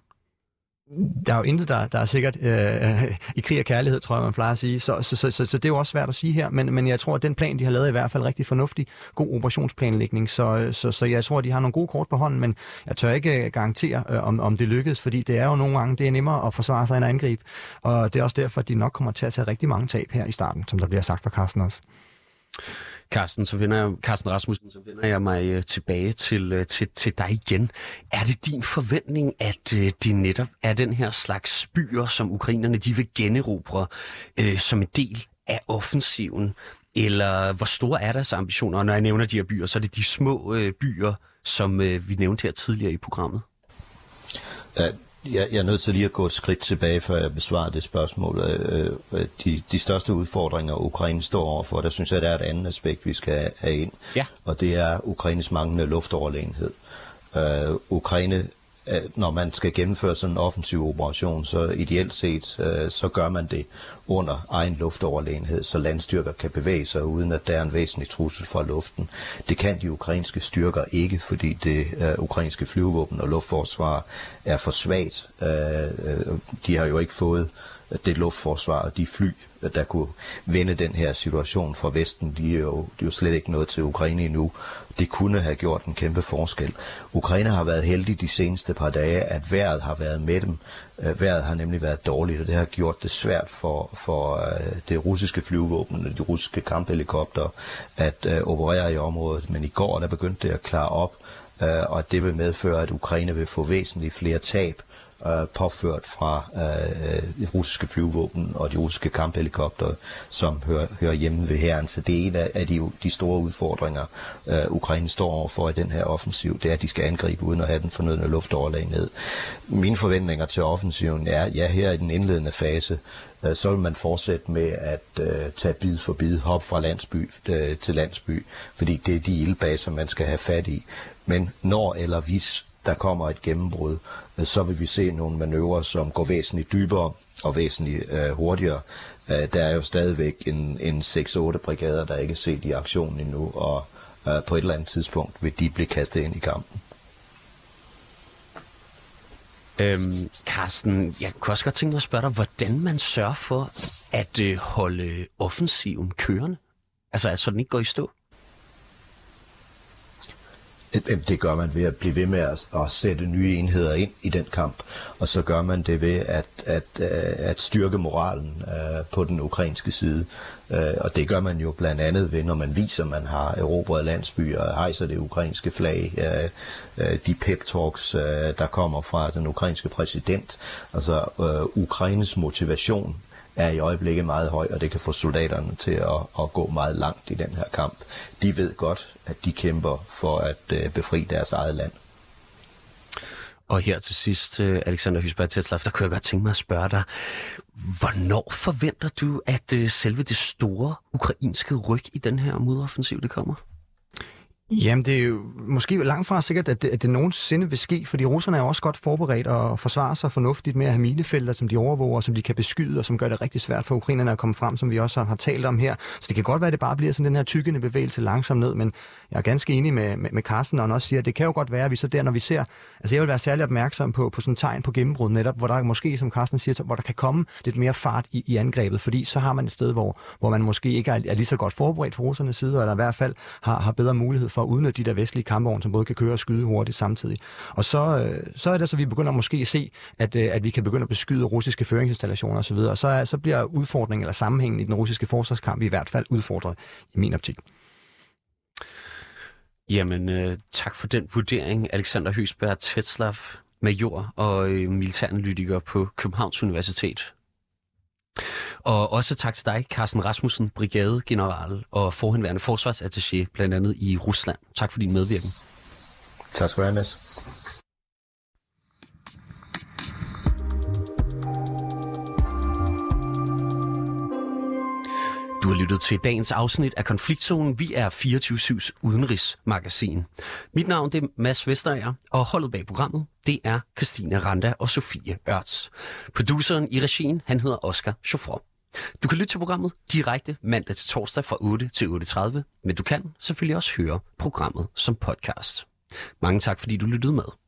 Der 1.25 1.33
er 1.33 1.37
jo 1.37 1.43
intet, 1.43 1.67
der, 1.67 1.87
der 1.87 1.99
er 1.99 2.05
sikkert 2.05 2.37
øh, 2.41 3.17
i 3.35 3.41
krig 3.41 3.59
og 3.59 3.65
kærlighed, 3.65 3.99
tror 3.99 4.15
jeg, 4.15 4.23
man 4.23 4.33
plejer 4.33 4.51
at 4.51 4.57
sige. 4.57 4.79
Så, 4.79 5.01
så, 5.01 5.15
så, 5.15 5.31
så, 5.31 5.45
så 5.45 5.57
det 5.57 5.65
er 5.65 5.69
jo 5.69 5.77
også 5.77 5.91
svært 5.91 6.09
at 6.09 6.15
sige 6.15 6.33
her, 6.33 6.49
men, 6.49 6.73
men 6.73 6.87
jeg 6.87 6.99
tror, 6.99 7.15
at 7.15 7.21
den 7.21 7.35
plan, 7.35 7.59
de 7.59 7.63
har 7.63 7.71
lavet, 7.71 7.85
er 7.85 7.87
i 7.87 7.91
hvert 7.91 8.11
fald 8.11 8.23
rigtig 8.23 8.45
fornuftig. 8.45 8.87
God 9.15 9.35
operationsplanlægning, 9.35 10.29
så, 10.29 10.69
så, 10.71 10.91
så 10.91 11.05
jeg 11.05 11.25
tror, 11.25 11.37
at 11.37 11.43
de 11.43 11.51
har 11.51 11.59
nogle 11.59 11.71
gode 11.71 11.87
kort 11.87 12.07
på 12.09 12.17
hånden, 12.17 12.39
men 12.39 12.55
jeg 12.85 12.97
tør 12.97 13.11
ikke 13.11 13.45
øh, 13.45 13.51
garantere, 13.51 14.03
øh, 14.09 14.23
om, 14.27 14.39
om 14.39 14.57
det 14.57 14.67
lykkes, 14.67 15.01
fordi 15.01 15.21
det 15.21 15.37
er 15.37 15.45
jo 15.45 15.55
nogle 15.55 15.77
gange, 15.77 15.95
det 15.95 16.07
er 16.07 16.11
nemmere 16.11 16.47
at 16.47 16.53
forsvare 16.53 16.87
sig 16.87 16.97
end 16.97 17.05
at 17.05 17.09
angribe. 17.09 17.43
Og 17.81 18.13
det 18.13 18.19
er 18.19 18.23
også 18.23 18.41
derfor, 18.41 18.61
at 18.61 18.67
de 18.67 18.75
nok 18.75 18.91
kommer 18.91 19.11
til 19.11 19.25
at 19.25 19.33
tage 19.33 19.47
rigtig 19.47 19.69
mange 19.69 19.87
tab 19.87 20.11
her 20.11 20.25
i 20.25 20.31
starten, 20.31 20.63
som 20.67 20.79
der 20.79 20.87
bliver 20.87 21.01
sagt 21.01 21.23
fra 21.23 21.29
Carsten 21.29 21.61
også. 21.61 21.79
Carsten, 23.11 23.45
så 23.45 23.57
finder 23.57 23.77
jeg, 23.77 23.91
Carsten 24.01 24.31
Rasmussen, 24.31 24.71
så 24.71 24.79
vender 24.85 25.07
jeg 25.07 25.21
mig 25.21 25.45
øh, 25.45 25.63
tilbage 25.63 26.13
til, 26.13 26.53
øh, 26.53 26.65
til, 26.65 26.87
til 26.95 27.13
dig 27.17 27.31
igen. 27.31 27.71
Er 28.11 28.23
det 28.23 28.45
din 28.45 28.63
forventning, 28.63 29.33
at 29.39 29.73
øh, 29.73 29.91
det 30.03 30.15
netop 30.15 30.47
er 30.63 30.73
den 30.73 30.93
her 30.93 31.11
slags 31.11 31.67
byer, 31.73 32.05
som 32.05 32.31
ukrainerne 32.31 32.77
de 32.77 32.95
vil 32.95 33.07
generobre 33.15 33.87
øh, 34.39 34.59
som 34.59 34.81
en 34.81 34.87
del 34.95 35.25
af 35.47 35.61
offensiven? 35.67 36.53
Eller 36.95 37.53
hvor 37.53 37.65
store 37.65 38.01
er 38.01 38.11
deres 38.11 38.33
ambitioner? 38.33 38.79
Og 38.79 38.85
når 38.85 38.93
jeg 38.93 39.01
nævner 39.01 39.25
de 39.25 39.35
her 39.35 39.43
byer, 39.43 39.65
så 39.65 39.79
er 39.79 39.81
det 39.81 39.95
de 39.95 40.03
små 40.03 40.55
øh, 40.55 40.73
byer, 40.73 41.13
som 41.43 41.81
øh, 41.81 42.09
vi 42.09 42.15
nævnte 42.15 42.43
her 42.43 42.51
tidligere 42.51 42.91
i 42.91 42.97
programmet. 42.97 43.41
Ja, 44.77 44.87
jeg, 45.25 45.47
jeg 45.51 45.59
er 45.59 45.63
nødt 45.63 45.81
til 45.81 45.93
lige 45.93 46.05
at 46.05 46.11
gå 46.11 46.25
et 46.25 46.31
skridt 46.31 46.59
tilbage, 46.59 47.01
før 47.01 47.21
jeg 47.21 47.35
besvarer 47.35 47.69
det 47.69 47.83
spørgsmål. 47.83 48.39
Øh, 48.39 48.95
øh, 49.11 49.27
de, 49.43 49.61
de 49.71 49.79
største 49.79 50.13
udfordringer, 50.13 50.75
Ukraine 50.75 51.21
står 51.21 51.43
overfor, 51.43 51.81
der 51.81 51.89
synes 51.89 52.11
jeg, 52.11 52.21
der 52.21 52.29
er 52.29 52.35
et 52.35 52.41
andet 52.41 52.67
aspekt, 52.67 53.05
vi 53.05 53.13
skal 53.13 53.51
have 53.57 53.77
ind. 53.77 53.91
Ja. 54.15 54.25
Og 54.45 54.59
det 54.59 54.75
er 54.75 54.99
Ukraines 55.03 55.51
manglende 55.51 55.85
luftoverlegenhed. 55.85 56.71
Uh, 57.35 57.75
Ukraine 57.89 58.47
når 59.15 59.31
man 59.31 59.53
skal 59.53 59.73
gennemføre 59.73 60.15
sådan 60.15 60.33
en 60.33 60.37
offensiv 60.37 60.89
operation, 60.89 61.45
så 61.45 61.69
ideelt 61.69 62.13
set, 62.13 62.59
øh, 62.59 62.91
så 62.91 63.07
gør 63.07 63.29
man 63.29 63.47
det 63.47 63.65
under 64.07 64.45
egen 64.51 64.75
luftoverlegenhed, 64.75 65.63
så 65.63 65.77
landstyrker 65.77 66.31
kan 66.31 66.49
bevæge 66.49 66.85
sig, 66.85 67.05
uden 67.05 67.31
at 67.31 67.47
der 67.47 67.57
er 67.57 67.61
en 67.61 67.73
væsentlig 67.73 68.09
trussel 68.09 68.45
fra 68.45 68.63
luften. 68.63 69.09
Det 69.49 69.57
kan 69.57 69.81
de 69.81 69.91
ukrainske 69.91 70.39
styrker 70.39 70.83
ikke, 70.91 71.19
fordi 71.19 71.53
det 71.53 71.85
øh, 71.97 72.13
ukrainske 72.17 72.65
flyvevåben 72.65 73.21
og 73.21 73.29
luftforsvar 73.29 74.05
er 74.45 74.57
for 74.57 74.71
svagt. 74.71 75.29
Uh, 75.41 75.47
de 76.67 76.77
har 76.77 76.85
jo 76.85 76.97
ikke 76.97 77.13
fået 77.13 77.49
det 78.05 78.17
luftforsvar 78.17 78.81
og 78.81 78.97
de 78.97 79.05
fly, 79.05 79.31
der 79.75 79.83
kunne 79.83 80.07
vende 80.45 80.73
den 80.73 80.95
her 80.95 81.13
situation 81.13 81.75
fra 81.75 81.89
Vesten, 81.93 82.33
de 82.37 82.55
er 82.55 82.59
jo, 82.59 82.81
de 82.81 82.85
er 83.01 83.05
jo 83.05 83.11
slet 83.11 83.33
ikke 83.33 83.51
noget 83.51 83.67
til 83.67 83.83
Ukraine 83.83 84.25
endnu. 84.25 84.51
Det 84.99 85.09
kunne 85.09 85.39
have 85.39 85.55
gjort 85.55 85.85
en 85.85 85.93
kæmpe 85.93 86.21
forskel. 86.21 86.73
Ukraine 87.13 87.49
har 87.49 87.63
været 87.63 87.83
heldig 87.83 88.21
de 88.21 88.27
seneste 88.27 88.73
par 88.73 88.89
dage, 88.89 89.21
at 89.21 89.51
vejret 89.51 89.81
har 89.81 89.95
været 89.95 90.21
med 90.21 90.41
dem. 90.41 90.57
Øh, 90.99 91.21
vejret 91.21 91.43
har 91.43 91.55
nemlig 91.55 91.81
været 91.81 92.05
dårligt, 92.05 92.41
og 92.41 92.47
det 92.47 92.55
har 92.55 92.65
gjort 92.65 93.03
det 93.03 93.11
svært 93.11 93.49
for, 93.49 93.89
for 93.93 94.35
øh, 94.35 94.71
det 94.89 95.05
russiske 95.05 95.41
flyvåben 95.41 96.05
og 96.05 96.17
de 96.17 96.23
russiske 96.23 96.61
kamphelikopter 96.61 97.53
at 97.97 98.25
uh, 98.25 98.47
operere 98.47 98.93
i 98.93 98.97
området. 98.97 99.49
Men 99.49 99.63
i 99.63 99.67
går 99.67 99.99
der 99.99 100.07
begyndte 100.07 100.47
det 100.47 100.53
at 100.53 100.61
klare 100.61 100.89
op, 100.89 101.15
uh, 101.61 101.67
og 101.87 102.11
det 102.11 102.23
vil 102.23 102.35
medføre, 102.35 102.81
at 102.81 102.91
Ukraine 102.91 103.35
vil 103.35 103.45
få 103.45 103.63
væsentligt 103.63 104.13
flere 104.13 104.39
tab 104.39 104.81
øh, 105.25 105.47
påført 105.53 106.05
fra 106.05 106.43
øh, 106.55 107.23
det 107.39 107.53
russiske 107.53 107.87
flyvåben 107.87 108.51
og 108.55 108.71
de 108.71 108.77
russiske 108.77 109.09
kamphelikopter, 109.09 109.93
som 110.29 110.61
hører, 110.65 110.87
hører 110.99 111.13
hjemme 111.13 111.49
ved 111.49 111.57
herren. 111.57 111.87
Så 111.87 112.01
det 112.01 112.15
er 112.15 112.27
en 112.27 112.35
af 112.35 112.67
de, 112.67 112.91
de 113.03 113.09
store 113.09 113.39
udfordringer, 113.39 114.05
øh, 114.47 114.71
Ukraine 114.71 115.09
står 115.09 115.31
overfor 115.31 115.69
i 115.69 115.73
den 115.73 115.91
her 115.91 116.03
offensiv. 116.03 116.59
Det 116.59 116.69
er, 116.69 116.73
at 116.73 116.81
de 116.81 116.87
skal 116.87 117.05
angribe 117.05 117.43
uden 117.43 117.61
at 117.61 117.67
have 117.67 117.79
den 117.79 117.89
fornødne 117.89 118.27
luftoverlag 118.27 118.87
ned. 118.91 119.09
Mine 119.67 119.97
forventninger 119.97 120.45
til 120.45 120.63
offensiven 120.63 121.27
er, 121.27 121.47
ja, 121.47 121.67
her 121.67 121.91
i 121.91 121.97
den 121.97 122.11
indledende 122.11 122.51
fase, 122.51 122.99
øh, 123.43 123.55
så 123.55 123.69
vil 123.69 123.79
man 123.79 123.95
fortsætte 123.95 124.51
med 124.51 124.71
at 124.71 125.03
øh, 125.19 125.51
tage 125.55 125.73
bid 125.73 125.97
for 125.97 126.13
bid, 126.13 126.39
hop 126.39 126.63
fra 126.63 126.79
landsby 126.79 127.29
øh, 127.49 127.77
til 127.77 127.95
landsby, 127.95 128.45
fordi 128.75 129.01
det 129.05 129.15
er 129.15 129.19
de 129.19 129.41
ildbaser, 129.41 129.91
man 129.91 130.07
skal 130.07 130.25
have 130.25 130.37
fat 130.37 130.67
i. 130.67 130.85
Men 131.25 131.49
når 131.61 131.93
eller 131.93 132.21
hvis 132.21 132.65
der 132.85 132.93
kommer 132.93 133.29
et 133.29 133.41
gennembrud, 133.41 133.97
øh, 134.37 134.45
så 134.45 134.63
vil 134.63 134.79
vi 134.79 134.85
se 134.85 135.11
nogle 135.11 135.37
manøvrer, 135.37 135.81
som 135.81 136.11
går 136.11 136.23
væsentligt 136.23 136.71
dybere 136.71 137.11
og 137.43 137.55
væsentligt 137.55 138.11
øh, 138.11 138.29
hurtigere. 138.29 138.81
Øh, 139.29 139.47
der 139.53 139.65
er 139.65 139.75
jo 139.75 139.81
stadigvæk 139.81 140.47
en, 140.47 140.77
en 140.81 141.01
6-8 141.01 141.57
brigader, 141.57 142.05
der 142.05 142.17
ikke 142.17 142.31
er 142.31 142.35
set 142.35 142.65
i 142.65 142.71
aktion 142.71 143.19
endnu, 143.19 143.51
og 143.55 143.85
øh, 144.27 144.43
på 144.47 144.55
et 144.55 144.61
eller 144.61 144.73
andet 144.73 144.87
tidspunkt 144.87 145.43
vil 145.43 145.59
de 145.59 145.69
blive 145.69 145.87
kastet 145.87 146.21
ind 146.21 146.35
i 146.35 146.39
kampen. 146.39 146.81
Øhm, 149.79 150.29
Carsten, 150.45 151.15
jeg 151.21 151.33
kunne 151.39 151.53
også 151.53 151.63
godt 151.63 151.75
tænke 151.75 151.91
mig 151.91 151.97
at 151.97 152.03
spørge 152.03 152.21
dig, 152.21 152.29
hvordan 152.29 152.79
man 152.79 152.99
sørger 152.99 153.33
for 153.33 153.71
at 154.11 154.39
øh, 154.39 154.57
holde 154.57 155.27
offensiven 155.39 156.11
kørende? 156.11 156.57
Altså, 157.13 157.35
så 157.35 157.51
den 157.51 157.59
ikke 157.59 157.69
går 157.69 157.79
i 157.79 157.83
stå? 157.83 158.11
Det 161.27 161.39
gør 161.39 161.55
man 161.55 161.75
ved 161.75 161.83
at 161.83 161.95
blive 161.95 162.15
ved 162.15 162.25
med 162.25 162.39
at, 162.39 162.67
at 162.75 162.91
sætte 162.91 163.25
nye 163.25 163.55
enheder 163.55 163.93
ind 163.93 164.11
i 164.21 164.29
den 164.29 164.45
kamp, 164.51 164.75
og 165.19 165.27
så 165.27 165.41
gør 165.41 165.61
man 165.61 165.81
det 165.81 166.01
ved 166.01 166.19
at, 166.19 166.45
at, 166.65 166.83
øh, 166.99 167.07
at 167.37 167.61
styrke 167.61 167.97
moralen 167.97 168.63
øh, 168.67 169.05
på 169.11 169.23
den 169.23 169.39
ukrainske 169.39 169.91
side. 169.91 170.25
Øh, 170.69 170.93
og 170.99 171.15
det 171.15 171.27
gør 171.27 171.39
man 171.39 171.57
jo 171.57 171.71
blandt 171.71 172.01
andet 172.01 172.31
ved, 172.31 172.43
når 172.43 172.55
man 172.55 172.75
viser, 172.75 173.03
at 173.03 173.09
man 173.09 173.25
har 173.25 173.51
erobret 173.51 174.05
landsbyer 174.05 174.59
og 174.59 174.75
hejser 174.75 175.05
det 175.07 175.17
ukrainske 175.17 175.71
flag. 175.71 176.13
De 176.97 177.35
pep-talks, 177.45 178.11
der 178.57 178.67
kommer 178.71 179.01
fra 179.01 179.29
den 179.29 179.47
ukrainske 179.47 179.89
præsident. 179.89 180.57
Altså 180.93 181.25
Ukraines 181.75 182.37
motivation 182.37 183.15
er 183.55 183.69
i 183.69 183.79
øjeblikket 183.79 184.25
meget 184.25 184.49
høj, 184.49 184.67
og 184.73 184.81
det 184.81 184.91
kan 184.91 184.99
få 184.99 185.11
soldaterne 185.11 185.75
til 185.75 185.91
at, 185.91 186.21
at 186.39 186.53
gå 186.53 186.67
meget 186.67 186.95
langt 186.95 187.31
i 187.31 187.33
den 187.33 187.49
her 187.55 187.63
kamp. 187.73 187.97
De 188.41 188.57
ved 188.57 188.75
godt, 188.75 189.13
at 189.25 189.45
de 189.45 189.51
kæmper 189.51 190.05
for 190.07 190.37
at 190.37 190.61
øh, 190.73 190.89
befri 190.89 191.23
deres 191.29 191.51
eget 191.51 191.75
land. 191.75 191.91
Og 193.67 193.81
her 193.81 193.99
til 193.99 194.15
sidst, 194.15 194.59
øh, 194.59 194.81
Alexander 194.85 195.21
Hysberg 195.21 195.49
Tetzlaff, 195.49 195.83
der 195.83 195.91
kunne 195.91 196.03
jeg 196.03 196.11
godt 196.11 196.23
tænke 196.23 196.43
mig 196.43 196.49
at 196.49 196.55
spørge 196.55 196.89
dig, 196.89 197.03
hvornår 197.73 198.47
forventer 198.51 199.09
du, 199.21 199.41
at 199.45 199.73
øh, 199.73 199.89
selve 199.89 200.23
det 200.23 200.37
store 200.37 200.95
ukrainske 201.13 201.75
ryg 201.75 202.03
i 202.13 202.17
den 202.17 202.39
her 202.39 202.57
modoffensiv, 202.57 203.21
det 203.21 203.29
kommer? 203.29 203.55
Jamen, 204.71 205.05
det 205.05 205.17
er 205.19 205.23
jo 205.23 205.41
måske 205.67 206.03
langt 206.03 206.27
fra 206.27 206.41
sikkert, 206.41 206.69
at 206.69 206.81
det, 206.81 206.89
at 206.89 207.01
det 207.01 207.09
nogensinde 207.09 207.69
vil 207.69 207.77
ske, 207.77 208.05
fordi 208.05 208.25
russerne 208.25 208.57
er 208.57 208.61
også 208.61 208.81
godt 208.81 208.97
forberedt 208.97 209.47
og 209.47 209.79
forsvarer 209.79 210.13
sig 210.13 210.31
fornuftigt 210.31 210.75
med 210.75 210.85
at 210.85 210.91
have 210.91 211.01
minefelter, 211.01 211.53
som 211.53 211.67
de 211.67 211.77
overvåger, 211.77 212.21
som 212.21 212.35
de 212.35 212.41
kan 212.41 212.55
beskyde, 212.55 212.99
og 212.99 213.05
som 213.05 213.17
gør 213.17 213.29
det 213.29 213.41
rigtig 213.41 213.61
svært 213.61 213.85
for 213.85 213.95
ukrainerne 213.95 214.31
at 214.31 214.37
komme 214.37 214.55
frem, 214.55 214.77
som 214.77 214.91
vi 214.91 214.99
også 214.99 215.23
har 215.23 215.35
talt 215.35 215.65
om 215.65 215.79
her. 215.79 215.95
Så 216.19 216.27
det 216.27 216.35
kan 216.35 216.43
godt 216.43 216.61
være, 216.61 216.67
at 216.67 216.71
det 216.71 216.79
bare 216.79 216.95
bliver 216.95 217.13
sådan 217.13 217.25
den 217.25 217.35
her 217.35 217.43
tykkende 217.43 217.79
bevægelse 217.79 218.21
langsomt 218.21 218.59
ned, 218.59 218.75
men 218.75 218.93
jeg 219.31 219.37
er 219.37 219.41
ganske 219.41 219.73
enig 219.73 219.93
med, 219.93 220.17
med, 220.17 220.29
med 220.31 220.43
Carsten, 220.43 220.75
når 220.75 220.83
han 220.83 220.91
også 220.91 221.07
siger, 221.07 221.19
at 221.19 221.25
det 221.25 221.35
kan 221.35 221.45
jo 221.45 221.51
godt 221.55 221.71
være, 221.71 221.85
at 221.85 221.91
vi 221.91 221.95
så 221.95 222.07
der, 222.07 222.23
når 222.23 222.31
vi 222.31 222.39
ser, 222.39 222.63
altså 222.99 223.15
jeg 223.15 223.21
vil 223.21 223.27
være 223.27 223.39
særlig 223.39 223.63
opmærksom 223.63 224.11
på, 224.11 224.29
på 224.29 224.41
sådan 224.41 224.55
tegn 224.55 224.81
på 224.81 224.91
gennembrud 224.91 225.29
netop, 225.29 225.57
hvor 225.57 225.67
der 225.67 225.83
måske, 225.83 226.17
som 226.17 226.31
Carsten 226.31 226.59
siger, 226.59 226.83
hvor 226.83 226.95
der 226.95 227.03
kan 227.03 227.15
komme 227.15 227.45
lidt 227.65 227.77
mere 227.77 227.93
fart 227.93 228.25
i, 228.31 228.43
i 228.47 228.55
angrebet, 228.55 229.01
fordi 229.01 229.23
så 229.23 229.39
har 229.39 229.53
man 229.53 229.65
et 229.65 229.71
sted, 229.71 229.93
hvor, 229.93 230.19
hvor 230.39 230.49
man 230.49 230.61
måske 230.61 230.89
ikke 230.89 231.11
er, 231.11 231.19
er 231.27 231.35
lige 231.35 231.45
så 231.45 231.57
godt 231.57 231.73
forberedt 231.73 232.15
fra 232.15 232.23
russernes 232.23 232.57
side, 232.57 232.79
eller 232.79 232.91
i 232.91 232.95
hvert 232.95 233.15
fald 233.15 233.35
har, 233.61 233.79
har 233.79 233.91
bedre 233.91 234.13
mulighed 234.13 234.49
for 234.53 234.61
at 234.61 234.67
udnytte 234.67 235.03
de 235.03 235.09
der 235.09 235.13
vestlige 235.13 235.43
kampvogne, 235.43 235.83
som 235.83 235.91
både 235.91 236.05
kan 236.05 236.15
køre 236.15 236.33
og 236.33 236.39
skyde 236.39 236.65
hurtigt 236.65 236.97
samtidig. 236.97 237.37
Og 237.69 237.85
så, 237.85 237.97
øh, 237.97 238.47
så 238.55 238.69
er 238.69 238.77
det 238.77 238.89
så, 238.89 238.95
vi 238.95 239.05
begynder 239.05 239.31
måske 239.31 239.57
at 239.57 239.67
se, 239.67 239.91
at, 240.19 240.35
øh, 240.35 240.49
at 240.51 240.63
vi 240.63 240.69
kan 240.69 240.83
begynde 240.83 241.03
at 241.03 241.09
beskyde 241.09 241.45
russiske 241.45 241.85
føringsinstallationer 241.85 242.59
osv., 242.59 242.77
og 242.77 242.97
så, 242.97 243.07
er, 243.07 243.25
så 243.25 243.37
bliver 243.37 243.63
udfordringen 243.63 244.23
eller 244.23 244.33
sammenhængen 244.33 244.79
i 244.79 244.83
den 244.83 244.93
russiske 244.93 245.25
forsvarskamp 245.25 245.81
i 245.81 245.87
hvert 245.87 246.09
fald 246.09 246.25
udfordret 246.29 246.77
i 247.13 247.19
min 247.19 247.33
optik. 247.33 247.57
Jamen, 249.89 250.29
øh, 250.29 250.57
tak 250.71 250.95
for 250.95 251.07
den 251.07 251.27
vurdering, 251.33 251.93
Alexander 251.93 252.31
Høsberg 252.31 252.77
Tetslav, 252.79 253.35
major 253.81 254.33
og 254.35 254.69
øh, 254.69 254.89
militæranalytiker 254.89 255.79
på 255.79 256.07
Københavns 256.15 256.63
Universitet. 256.63 257.33
Og 258.79 259.13
også 259.13 259.35
tak 259.35 259.53
til 259.55 259.65
dig, 259.65 259.85
Carsten 259.89 260.25
Rasmussen, 260.25 260.69
brigadegeneral 260.69 261.83
og 261.91 262.13
forhenværende 262.13 262.61
forsvarsattaché, 262.61 263.45
blandt 263.53 263.73
andet 263.73 263.95
i 263.97 264.17
Rusland. 264.17 264.57
Tak 264.75 264.91
for 264.91 264.99
din 264.99 265.13
medvirken. 265.13 265.49
Tak 266.53 266.69
skal 266.69 266.81
du 266.81 266.85
have, 266.85 266.95
Mads. 266.95 267.62
Har 275.73 275.79
lyttet 275.79 276.01
til 276.01 276.19
dagens 276.23 276.51
afsnit 276.51 276.93
af 276.97 277.05
Konfliktzonen. 277.05 277.79
Vi 277.79 277.93
er 277.93 278.09
24-7's 278.09 278.89
udenrigsmagasin. 279.01 280.23
Mit 280.73 280.87
navn 280.87 281.11
det 281.11 281.23
er 281.23 281.27
Mads 281.37 281.67
Vesterager, 281.67 282.13
og 282.31 282.45
holdet 282.45 282.71
bag 282.71 282.85
programmet, 282.85 283.25
det 283.47 283.59
er 283.63 283.79
Christina 283.97 284.37
Randa 284.37 284.73
og 284.79 284.89
Sofie 284.89 285.37
Ørts. 285.49 285.91
Produceren 286.35 286.87
i 286.91 287.01
regien, 287.01 287.41
han 287.45 287.59
hedder 287.59 287.85
Oscar 287.85 288.13
Chauffeur. 288.25 288.63
Du 289.23 289.27
kan 289.27 289.37
lytte 289.37 289.51
til 289.51 289.57
programmet 289.57 289.91
direkte 290.11 290.57
mandag 290.63 290.95
til 290.95 291.07
torsdag 291.07 291.45
fra 291.45 291.57
8 291.61 291.89
til 291.93 292.05
8.30, 292.05 292.81
men 292.83 292.95
du 292.95 293.03
kan 293.03 293.23
selvfølgelig 293.39 293.75
også 293.75 293.91
høre 293.97 294.19
programmet 294.39 294.87
som 294.95 295.15
podcast. 295.15 295.87
Mange 296.41 296.59
tak, 296.59 296.79
fordi 296.79 296.97
du 296.97 297.05
lyttede 297.05 297.33
med. 297.33 297.62